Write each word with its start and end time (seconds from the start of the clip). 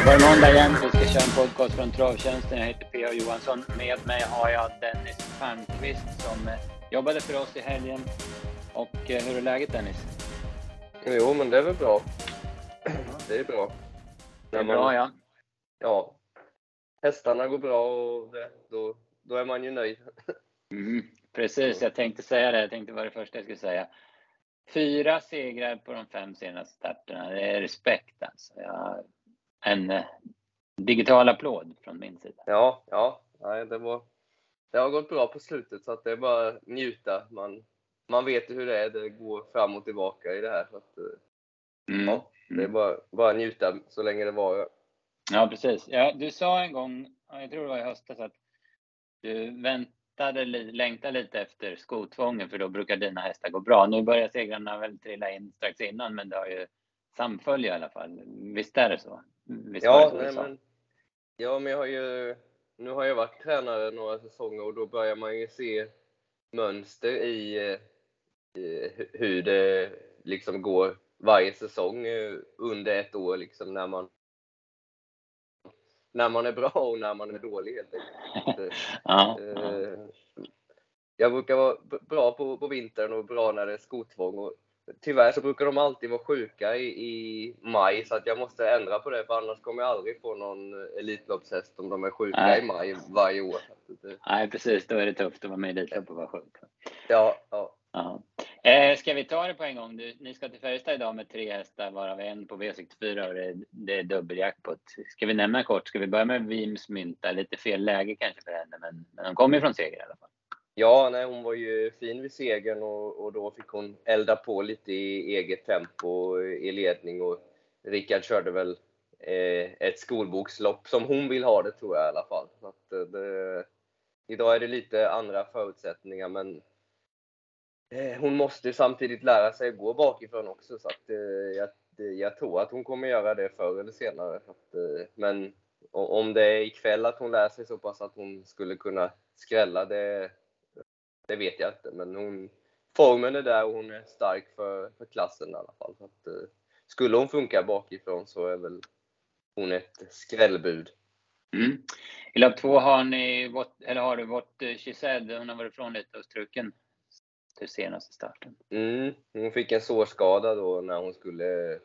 Det 0.00 0.06
var 0.06 0.30
måndag 0.30 0.50
igen. 0.50 0.72
Vi 0.82 0.88
ska 0.88 0.98
köra 0.98 1.24
en 1.30 1.36
podcast 1.36 1.74
från 1.74 1.90
Travtjänsten. 1.90 2.58
Jag 2.58 2.66
heter 2.66 2.86
P.A. 2.92 3.12
Johansson. 3.12 3.64
Med 3.78 4.06
mig 4.06 4.22
har 4.22 4.50
jag 4.50 4.70
Dennis 4.80 5.38
Palmqvist 5.40 6.20
som 6.20 6.48
eh, 6.48 6.54
jobbade 6.90 7.20
för 7.20 7.40
oss 7.42 7.56
i 7.56 7.60
helgen. 7.60 8.00
Och 8.74 9.10
eh, 9.10 9.22
hur 9.22 9.36
är 9.36 9.42
läget 9.42 9.72
Dennis? 9.72 9.96
Jo, 11.06 11.34
men 11.34 11.50
det 11.50 11.58
är 11.58 11.62
väl 11.62 11.74
bra. 11.74 12.00
Det 13.28 13.38
är 13.38 13.44
bra. 13.44 13.72
Det 14.50 14.56
är 14.56 14.64
bra 14.64 14.94
ja. 14.94 15.10
Ja. 15.78 16.14
Hästarna 17.02 17.46
går 17.46 17.58
bra 17.58 17.86
och 17.86 18.32
det, 18.32 18.50
då, 18.70 18.94
då 19.22 19.36
är 19.36 19.44
man 19.44 19.64
ju 19.64 19.70
nöjd. 19.70 19.98
Mm, 20.70 21.02
precis, 21.32 21.82
jag 21.82 21.94
tänkte 21.94 22.22
säga 22.22 22.52
det. 22.52 22.60
Jag 22.60 22.70
tänkte 22.70 22.92
vara 22.92 23.04
det 23.04 23.10
första 23.10 23.38
jag 23.38 23.44
skulle 23.44 23.58
säga. 23.58 23.86
Fyra 24.74 25.20
segrar 25.20 25.76
på 25.76 25.92
de 25.92 26.06
fem 26.06 26.34
senaste 26.34 26.74
starterna. 26.74 27.30
Det 27.30 27.42
är 27.42 27.60
respekt 27.60 28.22
alltså. 28.22 28.52
Jag, 28.56 29.04
en 29.60 29.90
eh, 29.90 30.04
digital 30.76 31.28
applåd 31.28 31.76
från 31.84 31.98
min 31.98 32.18
sida. 32.18 32.42
Ja, 32.46 32.82
ja. 32.90 33.20
Nej, 33.40 33.66
det, 33.66 33.78
var, 33.78 34.02
det 34.72 34.78
har 34.78 34.90
gått 34.90 35.08
bra 35.08 35.26
på 35.26 35.38
slutet 35.40 35.84
så 35.84 35.92
att 35.92 36.04
det 36.04 36.10
är 36.12 36.16
bara 36.16 36.54
njuta. 36.66 37.26
Man, 37.30 37.64
man 38.08 38.24
vet 38.24 38.50
ju 38.50 38.54
hur 38.54 38.66
det 38.66 38.78
är. 38.78 38.90
Det 38.90 39.08
går 39.08 39.44
fram 39.52 39.76
och 39.76 39.84
tillbaka 39.84 40.32
i 40.34 40.40
det 40.40 40.50
här. 40.50 40.66
Så 40.70 40.76
att, 40.76 40.98
eh, 40.98 41.04
Mm. 41.94 42.08
ja, 42.08 42.30
det 42.48 42.62
är 42.64 42.68
bara, 42.68 42.96
bara 43.10 43.32
njuta 43.32 43.78
så 43.88 44.02
länge 44.02 44.24
det 44.24 44.30
varar. 44.30 44.68
Ja, 45.32 45.46
precis. 45.50 45.88
Ja, 45.88 46.12
du 46.12 46.30
sa 46.30 46.62
en 46.62 46.72
gång, 46.72 47.14
ja, 47.28 47.40
jag 47.40 47.50
tror 47.50 47.62
det 47.62 47.68
var 47.68 47.78
i 47.78 47.82
höstas, 47.82 48.20
att 48.20 48.32
du 49.22 49.62
väntade, 49.62 50.44
längtade 50.44 51.20
lite 51.22 51.40
efter 51.40 51.76
skotvången 51.76 52.48
för 52.50 52.58
då 52.58 52.68
brukar 52.68 52.96
dina 52.96 53.20
hästar 53.20 53.48
gå 53.50 53.60
bra. 53.60 53.86
Nu 53.86 54.02
börjar 54.02 54.28
segrarna 54.28 54.78
väl 54.78 54.98
trilla 54.98 55.30
in 55.30 55.52
strax 55.56 55.80
innan, 55.80 56.14
men 56.14 56.28
det 56.28 56.36
har 56.36 56.46
ju 56.46 56.66
samfölj 57.16 57.66
i 57.66 57.70
alla 57.70 57.88
fall. 57.88 58.20
Visst 58.54 58.78
är 58.78 58.88
det 58.88 58.98
så? 58.98 59.22
Ja, 59.82 60.12
nej, 60.14 60.32
sa? 60.32 60.42
men, 60.42 60.58
ja, 61.36 61.58
men 61.58 61.70
jag 61.72 61.78
har 61.78 61.86
ju, 61.86 62.36
nu 62.76 62.90
har 62.90 63.04
jag 63.04 63.14
varit 63.14 63.42
tränare 63.42 63.90
några 63.90 64.18
säsonger 64.18 64.62
och 64.64 64.74
då 64.74 64.86
börjar 64.86 65.16
man 65.16 65.38
ju 65.38 65.48
se 65.48 65.86
mönster 66.52 67.12
i, 67.12 67.56
eh, 67.72 67.78
i 68.62 68.88
hu- 68.96 69.10
hur 69.12 69.42
det 69.42 69.92
liksom 70.24 70.62
går 70.62 70.98
varje 71.18 71.52
säsong 71.54 72.06
eh, 72.06 72.34
under 72.58 72.96
ett 73.00 73.14
år 73.14 73.36
liksom 73.36 73.74
när 73.74 73.86
man 73.86 74.08
när 76.12 76.28
man 76.28 76.46
är 76.46 76.52
bra 76.52 76.68
och 76.70 76.98
när 76.98 77.14
man 77.14 77.34
är 77.34 77.38
dålig 77.38 77.74
helt 77.74 77.94
enkelt. 77.94 78.74
ja, 79.04 79.38
ja. 79.40 79.40
Eh, 79.40 79.98
Jag 81.16 81.32
brukar 81.32 81.56
vara 81.56 81.76
bra 82.00 82.32
på, 82.32 82.58
på 82.58 82.68
vintern 82.68 83.12
och 83.12 83.24
bra 83.24 83.52
när 83.52 83.66
det 83.66 83.72
är 83.72 83.78
skotvång. 83.78 84.38
Och 84.38 84.54
tyvärr 85.00 85.32
så 85.32 85.40
brukar 85.40 85.64
de 85.64 85.78
alltid 85.78 86.10
vara 86.10 86.24
sjuka 86.24 86.76
i, 86.76 86.84
i 86.86 87.54
maj, 87.60 88.04
så 88.04 88.14
att 88.14 88.26
jag 88.26 88.38
måste 88.38 88.70
ändra 88.70 88.98
på 88.98 89.10
det, 89.10 89.24
för 89.26 89.34
annars 89.38 89.60
kommer 89.60 89.82
jag 89.82 89.90
aldrig 89.90 90.20
få 90.20 90.34
någon 90.34 90.88
Elitloppshäst 90.98 91.78
om 91.78 91.88
de 91.88 92.04
är 92.04 92.10
sjuka 92.10 92.40
Nej. 92.40 92.58
i 92.58 92.62
maj 92.62 92.96
varje 93.14 93.40
år. 93.40 93.60
Nej, 94.26 94.50
precis. 94.50 94.86
Då 94.86 94.96
är 94.96 95.06
det 95.06 95.12
tufft 95.14 95.44
att 95.44 95.50
vara 95.50 95.58
med 95.60 95.76
i 95.76 95.80
Elitloppet 95.80 96.10
och 96.10 96.16
vara 96.16 96.26
sjuk. 96.28 96.56
Ja, 97.08 97.36
ja. 97.50 97.76
Eh, 98.62 98.96
ska 98.96 99.14
vi 99.14 99.24
ta 99.24 99.46
det 99.46 99.54
på 99.54 99.64
en 99.64 99.76
gång? 99.76 99.96
Du, 99.96 100.14
ni 100.20 100.34
ska 100.34 100.48
till 100.48 100.60
Färjestad 100.60 100.94
idag 100.94 101.14
med 101.14 101.28
tre 101.28 101.52
hästar, 101.52 101.90
varav 101.90 102.20
en 102.20 102.46
på 102.46 102.56
V64 102.56 103.28
och 103.28 103.34
det, 103.34 103.44
är- 103.44 103.56
det 103.70 103.98
är 103.98 104.02
dubbeljackpot. 104.02 104.80
Ska 105.08 105.26
vi 105.26 105.34
nämna 105.34 105.64
kort? 105.64 105.88
Ska 105.88 105.98
vi 105.98 106.06
börja 106.06 106.24
med 106.24 106.46
Vims 106.46 106.88
Mynta? 106.88 107.32
Lite 107.32 107.56
fel 107.56 107.84
läge 107.84 108.16
kanske 108.16 108.40
för 108.42 108.52
henne, 108.52 108.76
men, 108.80 109.04
men 109.12 109.24
de 109.24 109.34
kommer 109.34 109.56
ju 109.56 109.60
från 109.60 109.74
seger 109.74 109.96
i 109.98 110.00
alla 110.00 110.16
fall 110.16 110.28
ja 110.80 111.10
nej, 111.10 111.24
hon 111.24 111.42
var 111.42 111.54
ju 111.54 111.90
fin 111.90 112.22
vid 112.22 112.32
segern 112.32 112.82
och, 112.82 113.24
och 113.24 113.32
då 113.32 113.50
fick 113.50 113.68
hon 113.68 113.96
elda 114.04 114.36
på 114.36 114.62
lite 114.62 114.92
i 114.92 115.36
eget 115.36 115.66
tempo 115.66 116.40
i 116.42 116.72
ledning. 116.72 117.22
Och 117.22 117.38
Rickard 117.82 118.24
körde 118.24 118.50
väl 118.50 118.78
eh, 119.18 119.72
ett 119.80 119.98
skolbokslopp 119.98 120.88
som 120.88 121.04
hon 121.04 121.28
vill 121.28 121.44
ha 121.44 121.62
det, 121.62 121.72
tror 121.72 121.96
jag 121.96 122.06
i 122.06 122.08
alla 122.08 122.26
fall. 122.28 122.48
Så 122.60 122.66
att, 122.66 122.92
eh, 122.92 123.00
det, 123.00 123.64
idag 124.26 124.56
är 124.56 124.60
det 124.60 124.66
lite 124.66 125.10
andra 125.10 125.44
förutsättningar, 125.44 126.28
men 126.28 126.62
eh, 127.90 128.20
hon 128.20 128.36
måste 128.36 128.72
samtidigt 128.72 129.22
lära 129.22 129.52
sig 129.52 129.68
att 129.68 129.78
gå 129.78 129.94
bakifrån 129.94 130.48
också. 130.48 130.78
Så 130.78 130.88
att, 130.88 131.10
eh, 131.10 131.56
jag, 131.56 131.68
jag 131.96 132.36
tror 132.36 132.60
att 132.60 132.70
hon 132.70 132.84
kommer 132.84 133.08
göra 133.08 133.34
det 133.34 133.48
förr 133.56 133.80
eller 133.80 133.92
senare. 133.92 134.40
Så 134.44 134.50
att, 134.50 134.74
eh, 134.74 135.06
men 135.14 135.52
om 135.92 136.32
det 136.34 136.44
är 136.44 136.60
ikväll 136.60 137.06
att 137.06 137.18
hon 137.18 137.30
lär 137.30 137.48
sig 137.48 137.66
så 137.66 137.78
pass 137.78 138.00
att 138.00 138.14
hon 138.14 138.44
skulle 138.44 138.76
kunna 138.76 139.12
skrälla, 139.34 139.84
det, 139.84 140.30
det 141.30 141.36
vet 141.36 141.60
jag 141.60 141.72
inte. 141.72 141.90
Men 141.92 142.16
hon, 142.16 142.50
formen 142.96 143.36
är 143.36 143.42
där 143.42 143.64
och 143.64 143.72
hon 143.72 143.90
är 143.90 144.02
stark 144.02 144.44
för, 144.56 144.90
för 144.98 145.04
klassen 145.04 145.50
i 145.50 145.54
alla 145.54 145.72
fall. 145.78 145.94
Så 145.98 146.04
att, 146.04 146.26
eh, 146.26 146.48
skulle 146.86 147.16
hon 147.16 147.28
funka 147.28 147.62
bakifrån 147.62 148.26
så 148.26 148.46
är 148.46 148.56
väl 148.56 148.80
hon 149.54 149.72
ett 149.72 150.02
skrällbud. 150.10 150.90
Mm. 151.56 151.82
I 152.34 152.38
lopp 152.38 152.56
två 152.56 152.78
har, 152.78 153.04
ni, 153.04 153.54
eller 153.84 154.00
har 154.00 154.16
du 154.16 154.24
vårt 154.24 154.62
eh, 154.62 154.86
Giselle, 154.86 155.38
hon 155.38 155.48
har 155.48 155.56
varit 155.56 155.72
ifrån 155.72 155.92
lite 155.92 156.18
och 156.18 156.24
struken 156.24 156.72
till 157.58 157.68
senaste 157.68 158.14
starten. 158.14 158.56
Mm, 158.70 159.14
hon 159.32 159.52
fick 159.52 159.72
en 159.72 159.80
sårskada 159.80 160.54
då 160.54 160.80
när 160.80 160.96
hon 161.00 161.14
skulle, 161.14 161.78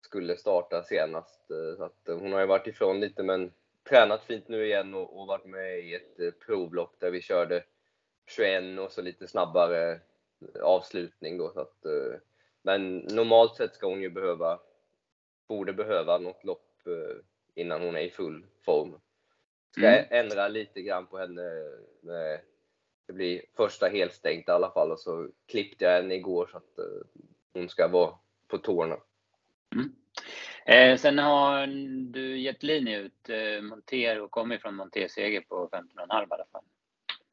skulle 0.00 0.36
starta 0.36 0.82
senast. 0.82 1.50
eh, 1.50 1.76
Så 1.76 1.84
att 1.84 2.08
eh, 2.08 2.18
hon 2.18 2.32
har 2.32 2.40
ju 2.40 2.46
varit 2.46 2.66
ifrån 2.66 3.00
lite 3.00 3.22
men 3.22 3.52
tränat 3.88 4.24
fint 4.24 4.48
nu 4.48 4.66
igen 4.66 4.94
och, 4.94 5.20
och 5.20 5.26
varit 5.26 5.46
med 5.46 5.78
i 5.78 5.94
ett 5.94 6.20
eh, 6.20 6.30
provlopp 6.46 7.00
där 7.00 7.10
vi 7.10 7.22
körde 7.22 7.64
21 8.26 8.78
och 8.78 8.92
så 8.92 9.02
lite 9.02 9.26
snabbare 9.28 10.00
avslutning 10.62 11.38
då. 11.38 11.50
Så 11.50 11.60
att, 11.60 11.84
eh, 11.84 12.18
men 12.62 12.96
normalt 12.96 13.56
sett 13.56 13.74
ska 13.74 13.86
hon 13.86 14.02
ju 14.02 14.10
behöva, 14.10 14.60
borde 15.48 15.72
behöva 15.72 16.18
något 16.18 16.44
lopp 16.44 16.86
eh, 16.86 17.16
innan 17.54 17.82
hon 17.82 17.96
är 17.96 18.00
i 18.00 18.10
full 18.10 18.46
form. 18.64 19.00
Ska 19.70 19.86
Mm. 19.86 20.04
ändra 20.10 20.48
lite 20.48 20.82
grann 20.82 21.06
på 21.06 21.18
henne. 21.18 21.42
Med, 22.00 22.40
det 23.06 23.12
blir 23.12 23.42
första 23.56 23.86
helstängt 23.88 24.48
i 24.48 24.50
alla 24.52 24.70
fall 24.70 24.92
och 24.92 25.00
så 25.00 25.28
klippte 25.46 25.84
jag 25.84 25.92
henne 26.02 26.14
igår 26.14 26.48
så 26.52 26.56
att 26.56 26.78
eh, 26.78 26.84
hon 27.52 27.68
ska 27.68 27.88
vara 27.88 28.14
på 28.48 28.58
tårna. 28.58 28.96
Eh, 30.66 30.96
sen 30.96 31.18
har 31.18 31.66
du 32.12 32.38
gett 32.38 32.62
linje 32.62 32.98
ut 32.98 33.28
eh, 33.28 33.62
Monter 33.62 34.20
och 34.20 34.30
kommer 34.30 34.58
från 34.58 34.74
Monter-seger 34.74 35.40
på 35.40 35.68
15,5 35.68 35.82
i 35.82 36.06
alla 36.08 36.46
fall. 36.52 36.64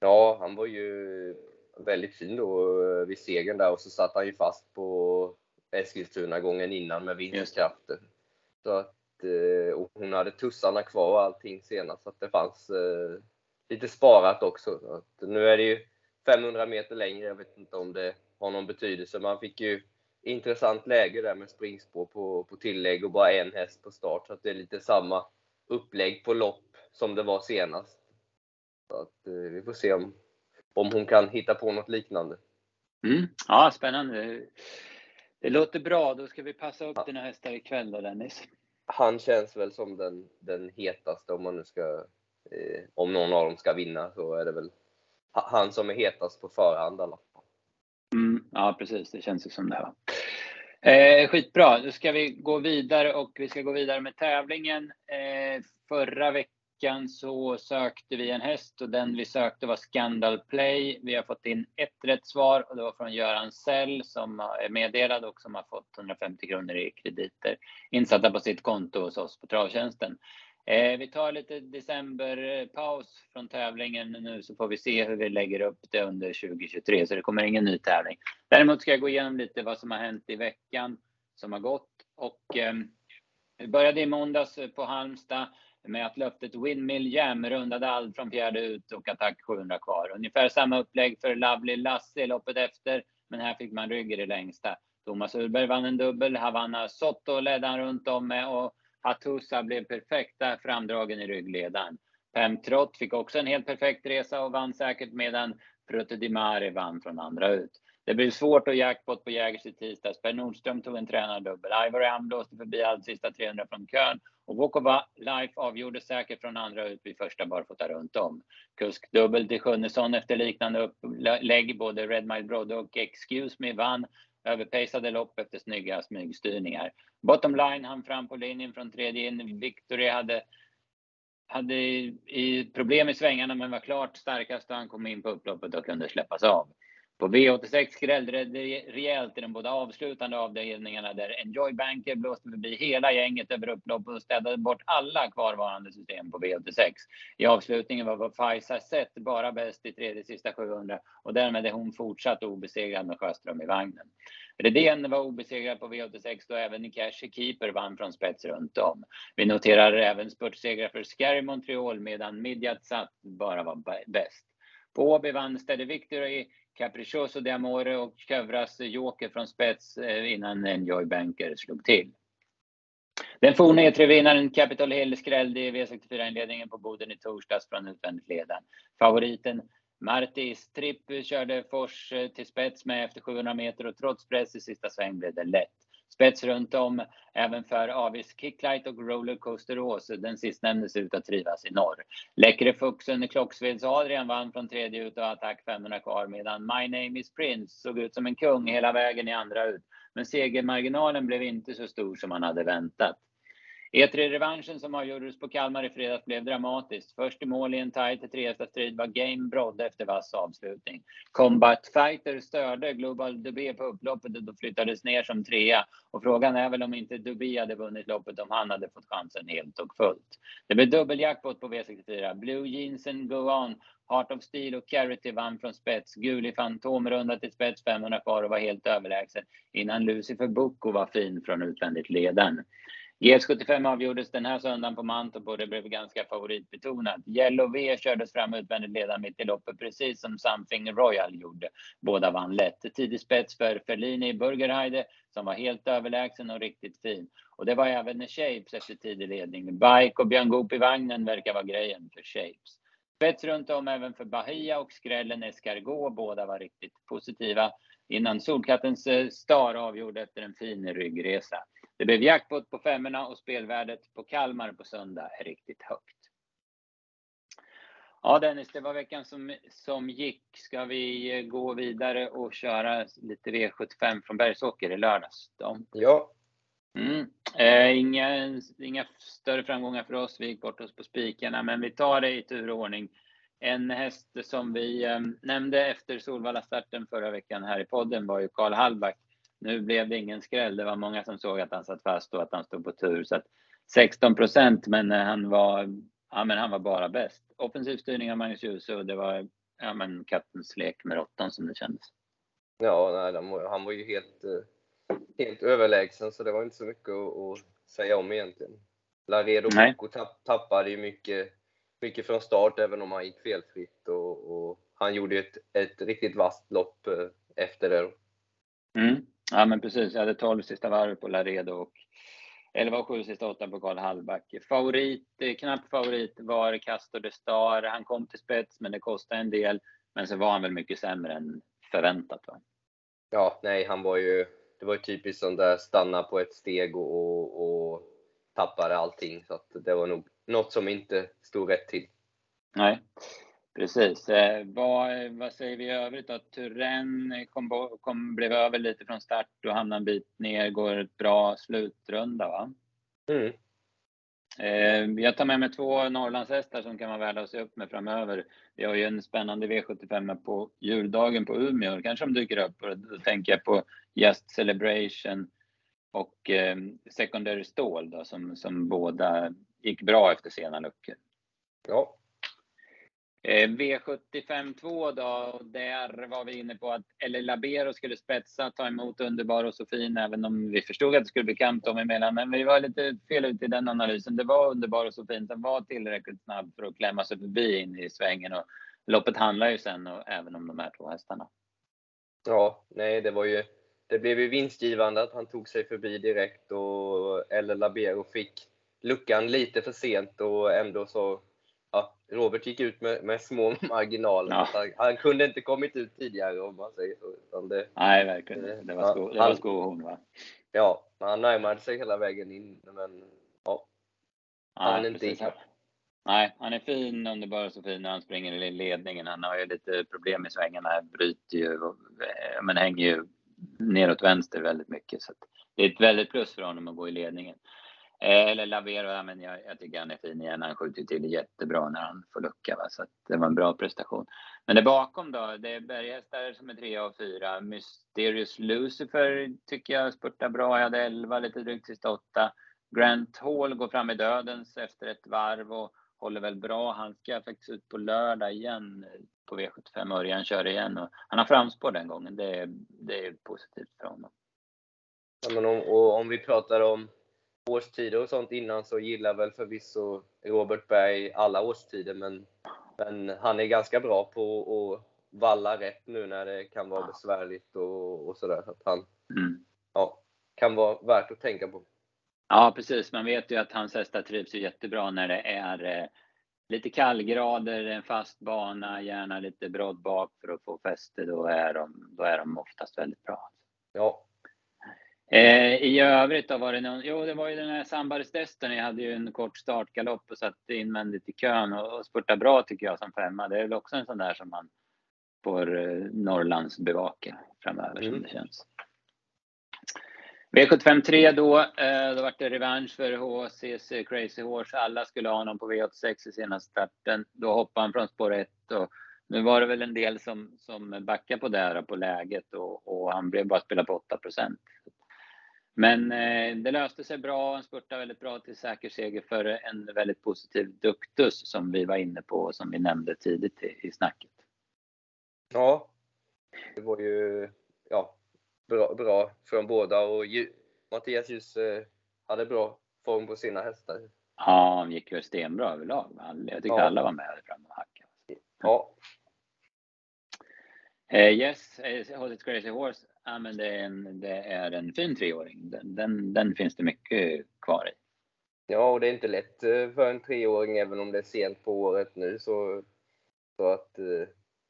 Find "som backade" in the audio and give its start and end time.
510.59-511.39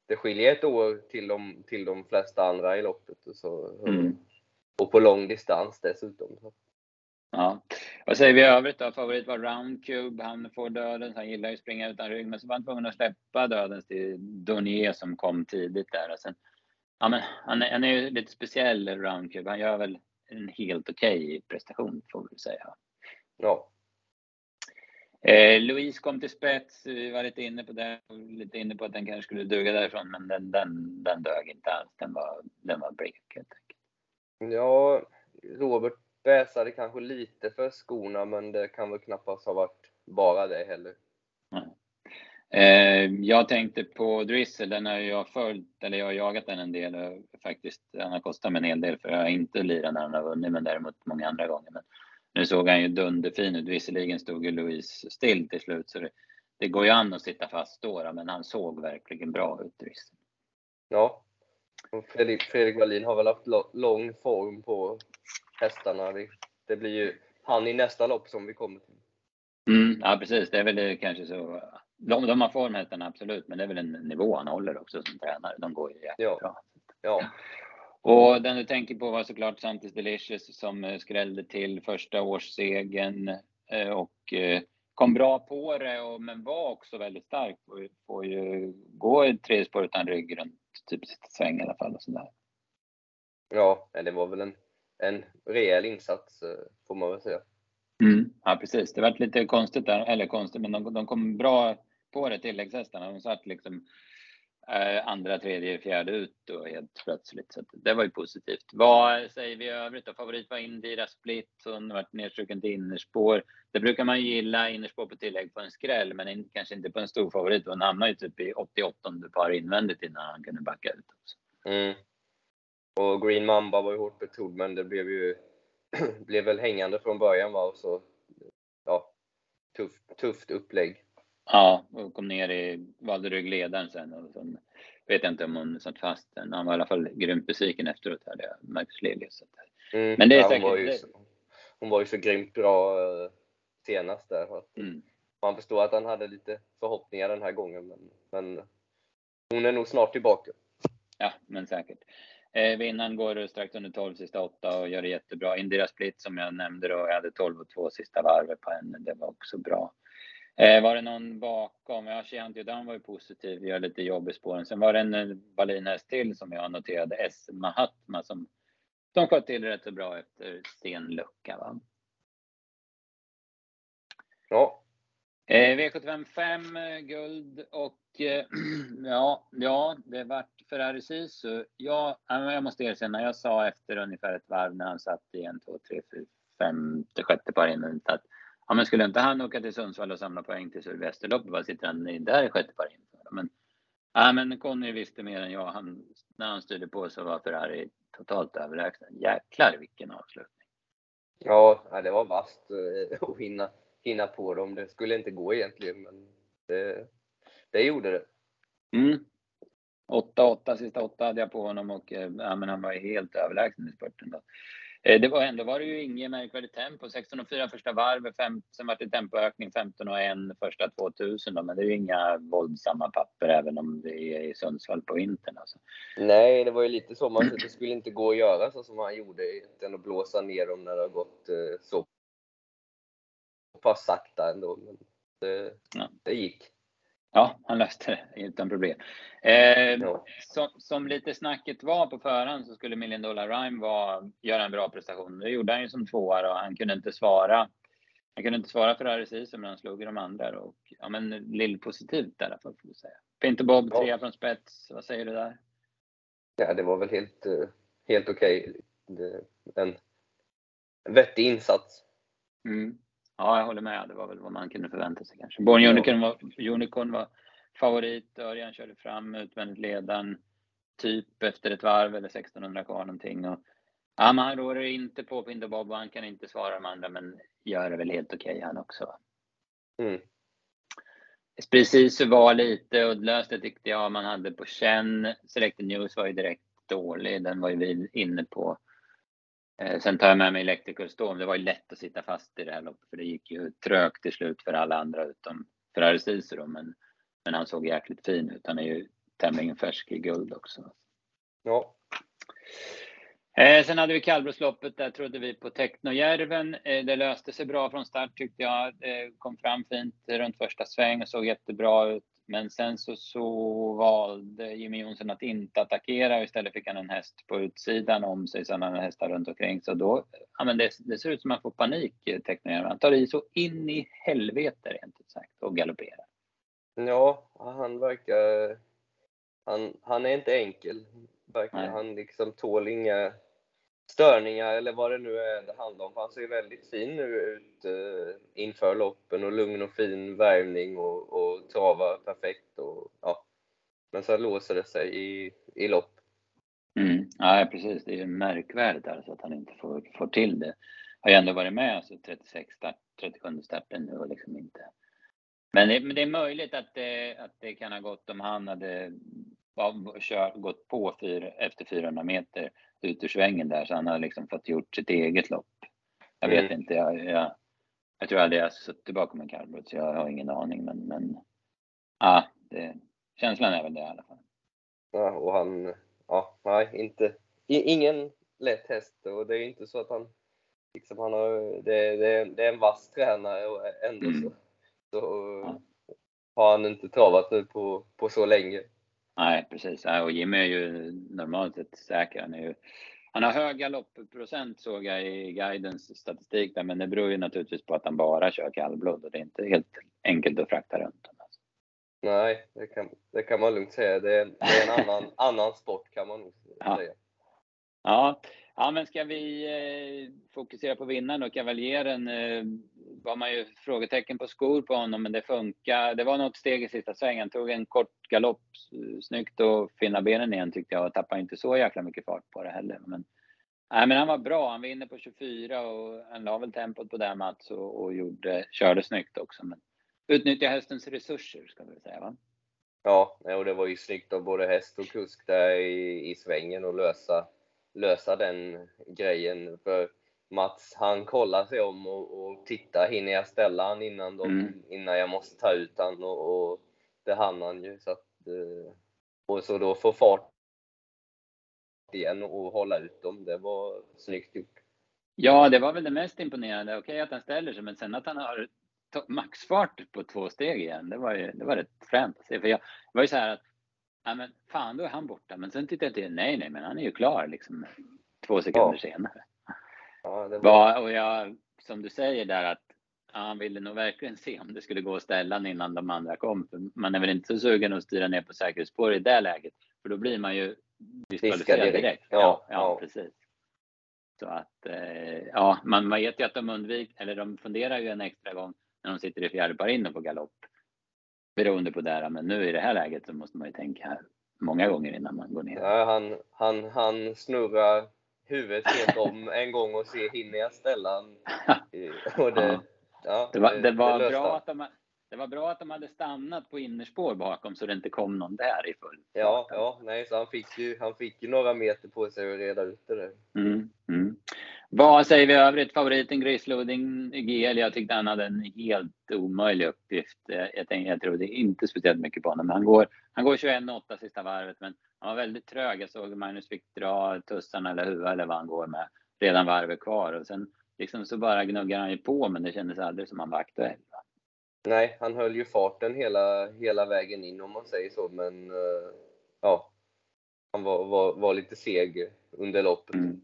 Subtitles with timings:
[0.07, 3.25] det skiljer ett år till de, till de flesta andra i loppet.
[3.25, 4.17] Och, så, mm.
[4.81, 6.37] och på lång distans dessutom.
[7.31, 7.61] Ja.
[8.05, 8.91] Vad säger vi i övrigt då?
[8.91, 10.23] Favorit var Roundcube.
[10.23, 11.15] Han får dödens.
[11.15, 13.85] Han gillar ju att springa utan rygg, men så var han tvungen att släppa dödens
[13.85, 16.11] till Donier som kom tidigt där.
[16.11, 16.35] Och sen
[16.99, 19.49] ja, men han, är, han är ju lite speciell, Roundcube.
[19.49, 22.73] Han gör väl en helt okej okay prestation, får vi säga.
[23.37, 23.69] Ja.
[25.21, 26.85] Eh, Louise kom till spets.
[26.85, 27.99] Vi var lite inne på det.
[28.09, 31.71] Lite inne på att den kanske skulle duga därifrån, men den, den, den dög inte
[31.71, 31.91] alls.
[31.95, 34.53] Den var, den var blek helt enkelt.
[34.53, 35.01] Ja,
[35.43, 40.65] Robert bäsade kanske lite för skorna, men det kan väl knappast ha varit bara det
[40.67, 40.95] heller.
[42.53, 46.71] Eh, jag tänkte på Drizzle, den har jag följt, eller jag har jagat den en
[46.71, 49.93] del och faktiskt, den har kostat mig en hel del för jag har inte lirat
[49.93, 51.71] när han har vunnit, men däremot många andra gånger.
[51.71, 51.83] Men
[52.33, 53.67] nu såg han ju dunderfin ut.
[53.67, 56.09] Visserligen stod ju Louise still till slut, så det,
[56.59, 60.17] det går ju an att sitta fast då, men han såg verkligen bra ut, Drizzle.
[60.89, 61.23] Ja,
[61.89, 64.99] och Fredrik, Fredrik Wallin har väl haft lång form på
[65.61, 66.13] hästarna.
[66.67, 68.95] Det blir ju han i nästa lopp som vi kommer till.
[69.67, 70.49] Mm, ja, precis.
[70.49, 71.61] Det är väl kanske så
[71.97, 75.19] de, de har formhästarna absolut, men det är väl en nivå han håller också som
[75.19, 75.55] tränare.
[75.57, 76.37] De går ju jättebra.
[76.41, 76.55] Ja.
[77.01, 77.21] ja.
[78.03, 83.29] Och den du tänker på var såklart Santis Delicious som eh, skrällde till första årssegen
[83.71, 84.61] eh, och eh,
[84.93, 87.55] kom bra på det, och, men var också väldigt stark.
[87.65, 91.95] Får, får ju gå i tre spår utan rygg runt typ sväng i alla fall.
[91.95, 92.29] Och sådär.
[93.49, 94.55] Ja, det var väl en,
[94.97, 96.43] en rejäl insats
[96.87, 97.39] får man väl säga.
[98.03, 98.93] Mm, ja, precis.
[98.93, 101.75] Det var lite konstigt där, eller konstigt, men de, de kom bra
[102.13, 103.11] på det, tilläggshästarna.
[103.11, 103.85] De satt liksom
[104.67, 107.53] eh, andra, tredje, fjärde ut då helt plötsligt.
[107.53, 108.65] Så det var ju positivt.
[108.73, 110.13] Vad säger vi i övrigt då?
[110.13, 111.61] Favorit var Indira Split.
[111.65, 113.43] Hon har varit nedstruken till innerspår.
[113.71, 116.99] Det brukar man gilla, innerspår på tillägg på en skräll, men in, kanske inte på
[116.99, 117.67] en stor favorit.
[117.67, 121.05] Hon hamnade ju typ i 88 par invändigt innan han kunde backa ut.
[121.21, 121.37] Också.
[121.69, 121.93] Mm.
[122.95, 125.35] Och Green Mamba var ju hårt betrodd, men det blev ju
[126.25, 127.63] blev väl hängande från början va?
[127.63, 128.01] Och så,
[128.85, 129.11] ja,
[129.77, 131.03] tufft, tufft upplägg.
[131.45, 134.57] Ja, och kom ner i, valde ryggledaren sen och sen
[135.07, 136.53] vet jag inte om hon satt fast den.
[136.53, 139.43] Han var i alla fall grymt besviken efteråt hade jag, Liljes.
[139.93, 140.63] Mm, Men det är ja, säkert...
[140.63, 141.07] Hon var, ju så,
[141.79, 142.99] hon var ju så grymt bra.
[142.99, 143.31] Eh,
[143.85, 144.47] senast där.
[144.75, 145.01] Mm.
[145.41, 148.61] Man förstår att han hade lite förhoppningar den här gången, men, men
[149.49, 150.51] hon är nog snart tillbaka.
[151.17, 151.99] Ja, men säkert.
[152.53, 155.57] Eh, vinnaren går strax under 12 sista åtta och gör det jättebra.
[155.57, 158.97] Indira Split som jag nämnde då, jag hade 12 och 2 sista varvet på henne.
[158.99, 159.93] Det var också bra.
[160.55, 162.07] Eh, var det någon bakom?
[162.07, 164.65] Ja, Shihan Yodan var ju positiv, gör lite jobb i spåren.
[164.65, 167.49] Sen var det en eh, Wallin till som jag noterade, S.
[167.53, 168.47] Mahatma, som,
[169.13, 171.57] som sköt till rätt så bra efter stenlucka.
[171.57, 171.79] Va?
[174.49, 174.82] Ja.
[175.45, 178.45] Eh, V75 5, guld och eh,
[179.03, 181.65] ja, ja, det vart Ferrari Sisu.
[181.77, 185.59] Ja, jag måste erkänna, jag sa efter ungefär ett varv när han satt i en,
[185.59, 186.25] två, tre, fyra,
[186.59, 188.21] femte, sjätte par innan att
[188.67, 191.87] ja, men skulle inte han åka till Sundsvall och samla poäng till Sylvesterloppet, vad sitter
[191.87, 193.01] han i där i sjätte par in?
[193.31, 193.49] Men,
[194.13, 195.65] ja, men Conny visste mer än jag.
[195.65, 199.07] Han, när han styrde på så var Ferrari totalt överlägsen.
[199.19, 200.67] Jäklar vilken avslutning.
[201.39, 203.69] Ja, det var vasst eh, att hinna,
[204.03, 204.75] hinna på dem.
[204.75, 206.27] Det skulle inte gå egentligen, men
[206.67, 207.07] det,
[207.71, 208.25] det gjorde det.
[208.97, 209.25] Mm.
[210.07, 213.87] 8-8, sista åtta hade jag på honom och eh, ja, men han var helt överlägsen
[213.87, 214.29] i spurten.
[214.29, 214.41] Då.
[215.03, 217.09] Eh, det var ändå var det ju inget märkvärdigt tempo.
[217.09, 218.35] 16 och 4 första varvet,
[218.77, 222.37] sen var det tempoökning 15 och 1 första 2000 då, men det är ju inga
[222.37, 225.57] våldsamma papper även om det är i Sundsvall på vintern.
[225.57, 225.77] Alltså.
[226.17, 227.29] Nej, det var ju lite så.
[227.29, 230.67] Man, det skulle inte gå att göra så som han gjorde, utan att blåsa ner
[230.67, 232.05] dem när det har gått eh, så
[233.83, 234.77] pass sakta ändå.
[234.85, 234.97] Men
[235.39, 236.09] det, ja.
[236.23, 236.73] det gick.
[237.31, 238.97] Ja, han löste det utan problem.
[239.41, 240.25] Eh, ja.
[240.53, 244.71] som, som, lite snacket var på förhand så skulle Million Dollar Rhyme var, göra en
[244.71, 245.39] bra prestation.
[245.39, 247.69] Det gjorde han ju som tvåa och han kunde inte svara.
[248.35, 250.59] Han kunde inte svara för RSI men han slog i de andra.
[250.59, 253.13] Och, ja, men lill positivt i alla fall får vi säga.
[253.39, 254.01] Pinter Bob, ja.
[254.01, 254.91] trea från spets.
[254.91, 255.57] Vad säger du där?
[256.55, 257.67] Ja, det var väl helt, eh,
[258.07, 258.75] helt okej.
[259.07, 259.33] Okay.
[259.75, 259.95] En
[261.09, 262.03] vettig insats.
[262.65, 262.97] Mm.
[263.37, 264.07] Ja, jag håller med.
[264.07, 265.63] Det var väl vad man kunde förvänta sig kanske.
[265.63, 266.37] Born Unicorn var,
[266.69, 267.27] Unicorn var
[267.79, 268.39] favorit.
[268.39, 270.37] Örjan körde fram utvändigt ledaren
[270.97, 273.47] typ efter ett varv eller 1600 kvar någonting.
[273.47, 273.59] Och,
[274.15, 277.39] ja, man rår inte på Pinder Bob och han kan inte svara de andra, men
[277.63, 279.15] gör det väl helt okej okay, han också.
[279.97, 280.21] Mm.
[281.71, 285.27] Precis så var lite uddlöst, det tyckte jag man hade på känn.
[285.47, 287.43] Selected News var ju direkt dålig.
[287.43, 288.77] Den var ju vi inne på
[289.99, 291.37] sen tar jag med mig Electrical Storm.
[291.37, 293.71] Det var ju lätt att sitta fast i det här loppet för det gick ju
[293.71, 296.67] trögt till slut för alla andra utom Ferrari Cicero.
[296.67, 296.93] Men,
[297.45, 298.67] men han såg jäkligt fin ut.
[298.67, 299.07] Han är ju
[299.37, 300.91] tämligen färsk i guld också.
[301.63, 301.95] Ja.
[303.57, 304.97] Eh, sen hade vi kallblodsloppet.
[304.97, 306.75] Där trodde vi på Technojärven.
[306.83, 308.95] Eh, det löste sig bra från start tyckte jag.
[308.95, 312.23] Det kom fram fint runt första sväng och såg jättebra ut.
[312.45, 313.47] Men sen så, så
[313.93, 318.47] valde Jimmy Jonsson att inte attackera och istället fick han en häst på utsidan om
[318.47, 319.81] sig, han hade hästar runt omkring.
[319.81, 320.25] Så då,
[320.57, 322.89] ja men det, det ser ut som att han får panik, Technojärven.
[322.89, 326.25] Han tar i så in i helvete rent ut sagt och galopperar.
[326.95, 328.77] Ja, han verkar...
[329.65, 331.05] Han, han är inte enkel.
[331.45, 331.87] Verkar.
[331.87, 333.33] Han liksom tål inga
[334.07, 336.13] störningar eller vad det nu är det handlar om.
[336.15, 341.33] Han ser väldigt fin nu ut eh, inför loppen och lugn och fin värmning och,
[341.33, 342.79] och travar perfekt.
[342.79, 343.45] Och, ja.
[344.11, 346.19] Men så låser det sig i, i lopp.
[346.99, 347.29] Mm.
[347.37, 348.03] Ja, precis.
[348.05, 350.73] Det är ju märkvärdigt alltså att han inte får, får till det.
[351.19, 354.79] Har ju ändå varit med alltså 36 start, 37 starten nu och liksom inte.
[355.73, 358.67] Men det, men det är möjligt att det, att det kan ha gått om han
[358.67, 359.11] hade
[360.19, 364.47] kör, gått på fyr, efter 400 meter ut ur svängen där så han har liksom
[364.47, 365.65] fått gjort sitt eget lopp.
[366.39, 366.81] Jag vet mm.
[366.81, 367.55] inte, jag, jag,
[368.19, 371.37] jag tror aldrig jag suttit bakom en kallblod så jag har ingen aning men, men
[372.19, 372.95] ja, det,
[373.35, 374.37] känslan är väl det i alla fall.
[375.11, 375.93] Ja, och han,
[376.27, 377.35] ja, nej, inte,
[377.67, 380.27] ingen lätt häst och det är inte så att han
[380.93, 384.41] liksom han har, det, det, det är en vass tränare och ändå mm.
[384.41, 384.49] så,
[385.09, 385.19] så
[385.65, 385.81] ja.
[386.55, 388.83] har han inte travat nu på, på så länge.
[389.37, 390.05] Nej, precis.
[390.05, 392.41] Och Jimmy är ju normalt sett säker.
[392.41, 392.73] Han, är ju,
[393.31, 397.85] han har hög galoppprocent såg jag i guidens statistik där, men det beror ju naturligtvis
[397.85, 401.27] på att han bara kör kallblod och det är inte helt enkelt att frakta runt
[401.27, 401.33] honom.
[402.21, 404.19] Nej, det kan, det kan man lugnt säga.
[404.19, 406.97] Det är, det är en annan, annan sport kan man nog säga.
[407.07, 407.13] Ja,
[408.03, 408.41] Ja,
[408.75, 412.63] Ja, men ska vi eh, fokusera på vinnaren och Kavaljeren eh,
[413.23, 416.15] var man ju frågetecken på skor på honom, men det funkar.
[416.15, 417.49] Det var något steg i sista svängen.
[417.49, 418.61] Tog en kort galopp,
[419.21, 422.63] snyggt och finna benen igen tyckte jag och tappade inte så jäkla mycket fart på
[422.63, 422.99] det heller.
[423.05, 423.23] Men,
[423.91, 424.71] nej, men han var bra.
[424.71, 428.65] Han vinner på 24 och han la väl tempot på det Mats och, och gjorde,
[428.71, 429.65] körde snyggt också.
[429.65, 429.79] Men
[430.27, 432.35] utnyttja hästens resurser ska vi säga va?
[433.03, 436.85] Ja, och det var ju snyggt av både häst och kusk där i, i svängen
[436.85, 437.47] och lösa
[437.93, 439.77] lösa den grejen.
[439.83, 440.09] För
[440.49, 444.83] Mats, han kollar sig om och, och tittar, hinner jag ställa han innan, de, Mm.
[444.89, 446.79] innan jag måste ta ut han och, och
[447.23, 447.99] det hann han ju.
[447.99, 448.93] Så att, eh,
[449.45, 450.49] och så då få fart
[452.11, 454.79] igen och hålla ut dem, det var snyggt gjort.
[455.35, 456.97] Ja, det var väl det mest imponerande.
[456.97, 458.67] Okej att han ställer sig, men sen att han har
[459.27, 461.09] maxfart på två steg igen.
[461.09, 462.59] Det var ju det var rätt fränt att se.
[462.59, 463.61] För jag det var ju så här att,
[464.23, 465.57] ja men fan då är han borta.
[465.57, 467.85] Men sen tittade jag till, nej nej, men han är ju klar liksom
[468.47, 469.43] två sekunder senare.
[470.23, 472.83] Ja, var, Var, och jag, som du säger där att
[473.33, 476.09] ja, han ville nog verkligen se om det skulle gå att ställa han innan de
[476.09, 476.67] andra kom.
[476.67, 479.73] För man är väl inte så sugen att styra ner på säkerhetsspår i det läget.
[480.01, 480.75] För då blir man ju
[481.29, 482.01] diskvalificerad direkt.
[482.01, 482.23] direkt.
[482.29, 482.99] Ja, ja, ja, ja.
[482.99, 483.33] precis.
[484.39, 488.07] Så att, eh, ja, man, man vet ju att de undviker, eller de funderar ju
[488.07, 490.65] en extra gång när de sitter i fjärde par in och på galopp.
[491.55, 494.17] Beroende på det men nu i det här läget så måste man ju tänka
[494.59, 495.79] många gånger innan man går ner.
[495.81, 498.07] ja, han, han, han snurrar
[498.45, 501.19] huvudet helt om en gång och ser, hinner jag ställa
[502.37, 502.81] Och det, Ja.
[503.23, 504.85] ja, Det var, det var löste bra att de,
[505.29, 508.55] det var bra att de hade stannat på innerspår bakom så det inte kom någon
[508.55, 512.07] där i full Ja, ja, nej, så han fick ju, han fick ju några meter
[512.07, 513.31] på sig att reda ut det där.
[513.55, 514.35] Mm, mm.
[514.95, 515.93] Vad säger vi övrigt?
[515.93, 517.77] Favoriten Grisloding GL.
[517.77, 520.39] Jag tyckte han hade en helt omöjlig uppgift.
[520.47, 522.67] Jag, tänkte, jag trodde inte speciellt mycket på honom.
[522.67, 526.01] Men han går, han går 21,8 sista varvet, men han var väldigt trög.
[526.01, 529.07] Jag såg Magnus fick dra tussarna eller huvudet eller vad han går med
[529.39, 532.99] redan varvet kvar och sen liksom så bara gnuggar han ju på, men det kändes
[532.99, 533.99] aldrig som han var aktuell.
[534.87, 539.09] Nej, han höll ju farten hela, hela vägen in om man säger så, men eh,
[539.61, 539.91] ja,
[540.71, 543.15] han var, var, var lite seg under loppet.
[543.15, 543.41] Mm.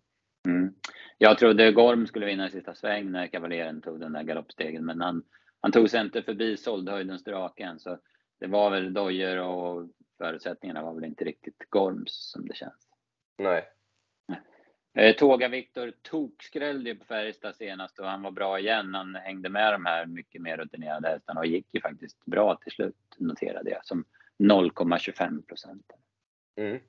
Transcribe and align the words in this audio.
Mm. 0.47 0.73
Jag 1.21 1.37
trodde 1.37 1.71
Gorm 1.71 2.07
skulle 2.07 2.25
vinna 2.25 2.47
i 2.47 2.51
sista 2.51 2.75
sväng 2.75 3.11
när 3.11 3.27
kavaleren 3.27 3.81
tog 3.81 3.99
den 3.99 4.13
där 4.13 4.23
galoppstegen, 4.23 4.85
men 4.85 5.01
han, 5.01 5.23
han 5.61 5.71
tog 5.71 5.89
sig 5.89 6.01
inte 6.01 6.21
förbi 6.21 6.57
såldhöjdens 6.57 7.23
draken. 7.23 7.79
Så 7.79 7.99
det 8.39 8.47
var 8.47 8.69
väl 8.69 8.93
dojor 8.93 9.37
och 9.37 9.89
förutsättningarna 10.17 10.83
var 10.83 10.93
väl 10.93 11.05
inte 11.05 11.25
riktigt 11.25 11.69
Gorms 11.69 12.31
som 12.31 12.45
det 12.45 12.55
känns. 12.55 12.87
Nej, 13.37 13.67
Eh, 14.93 15.15
Tåga 15.15 15.47
Viktor 15.47 15.93
tokskrällde 16.01 16.89
ju 16.89 16.95
på 16.95 17.05
Färjestad 17.05 17.55
senast 17.55 17.99
och 17.99 18.05
han 18.05 18.21
var 18.21 18.31
bra 18.31 18.59
igen. 18.59 18.93
Han 18.93 19.15
hängde 19.15 19.49
med 19.49 19.73
de 19.73 19.85
här 19.85 20.05
mycket 20.05 20.41
mer 20.41 20.57
rutinerade 20.57 21.07
hästarna 21.07 21.39
och 21.39 21.45
gick 21.45 21.67
ju 21.71 21.81
faktiskt 21.81 22.25
bra 22.25 22.55
till 22.55 22.71
slut, 22.71 23.15
noterade 23.17 23.69
jag, 23.69 23.85
som 23.85 24.05
0,25 24.39 25.41
procent. 25.41 25.91
mm. 26.55 26.79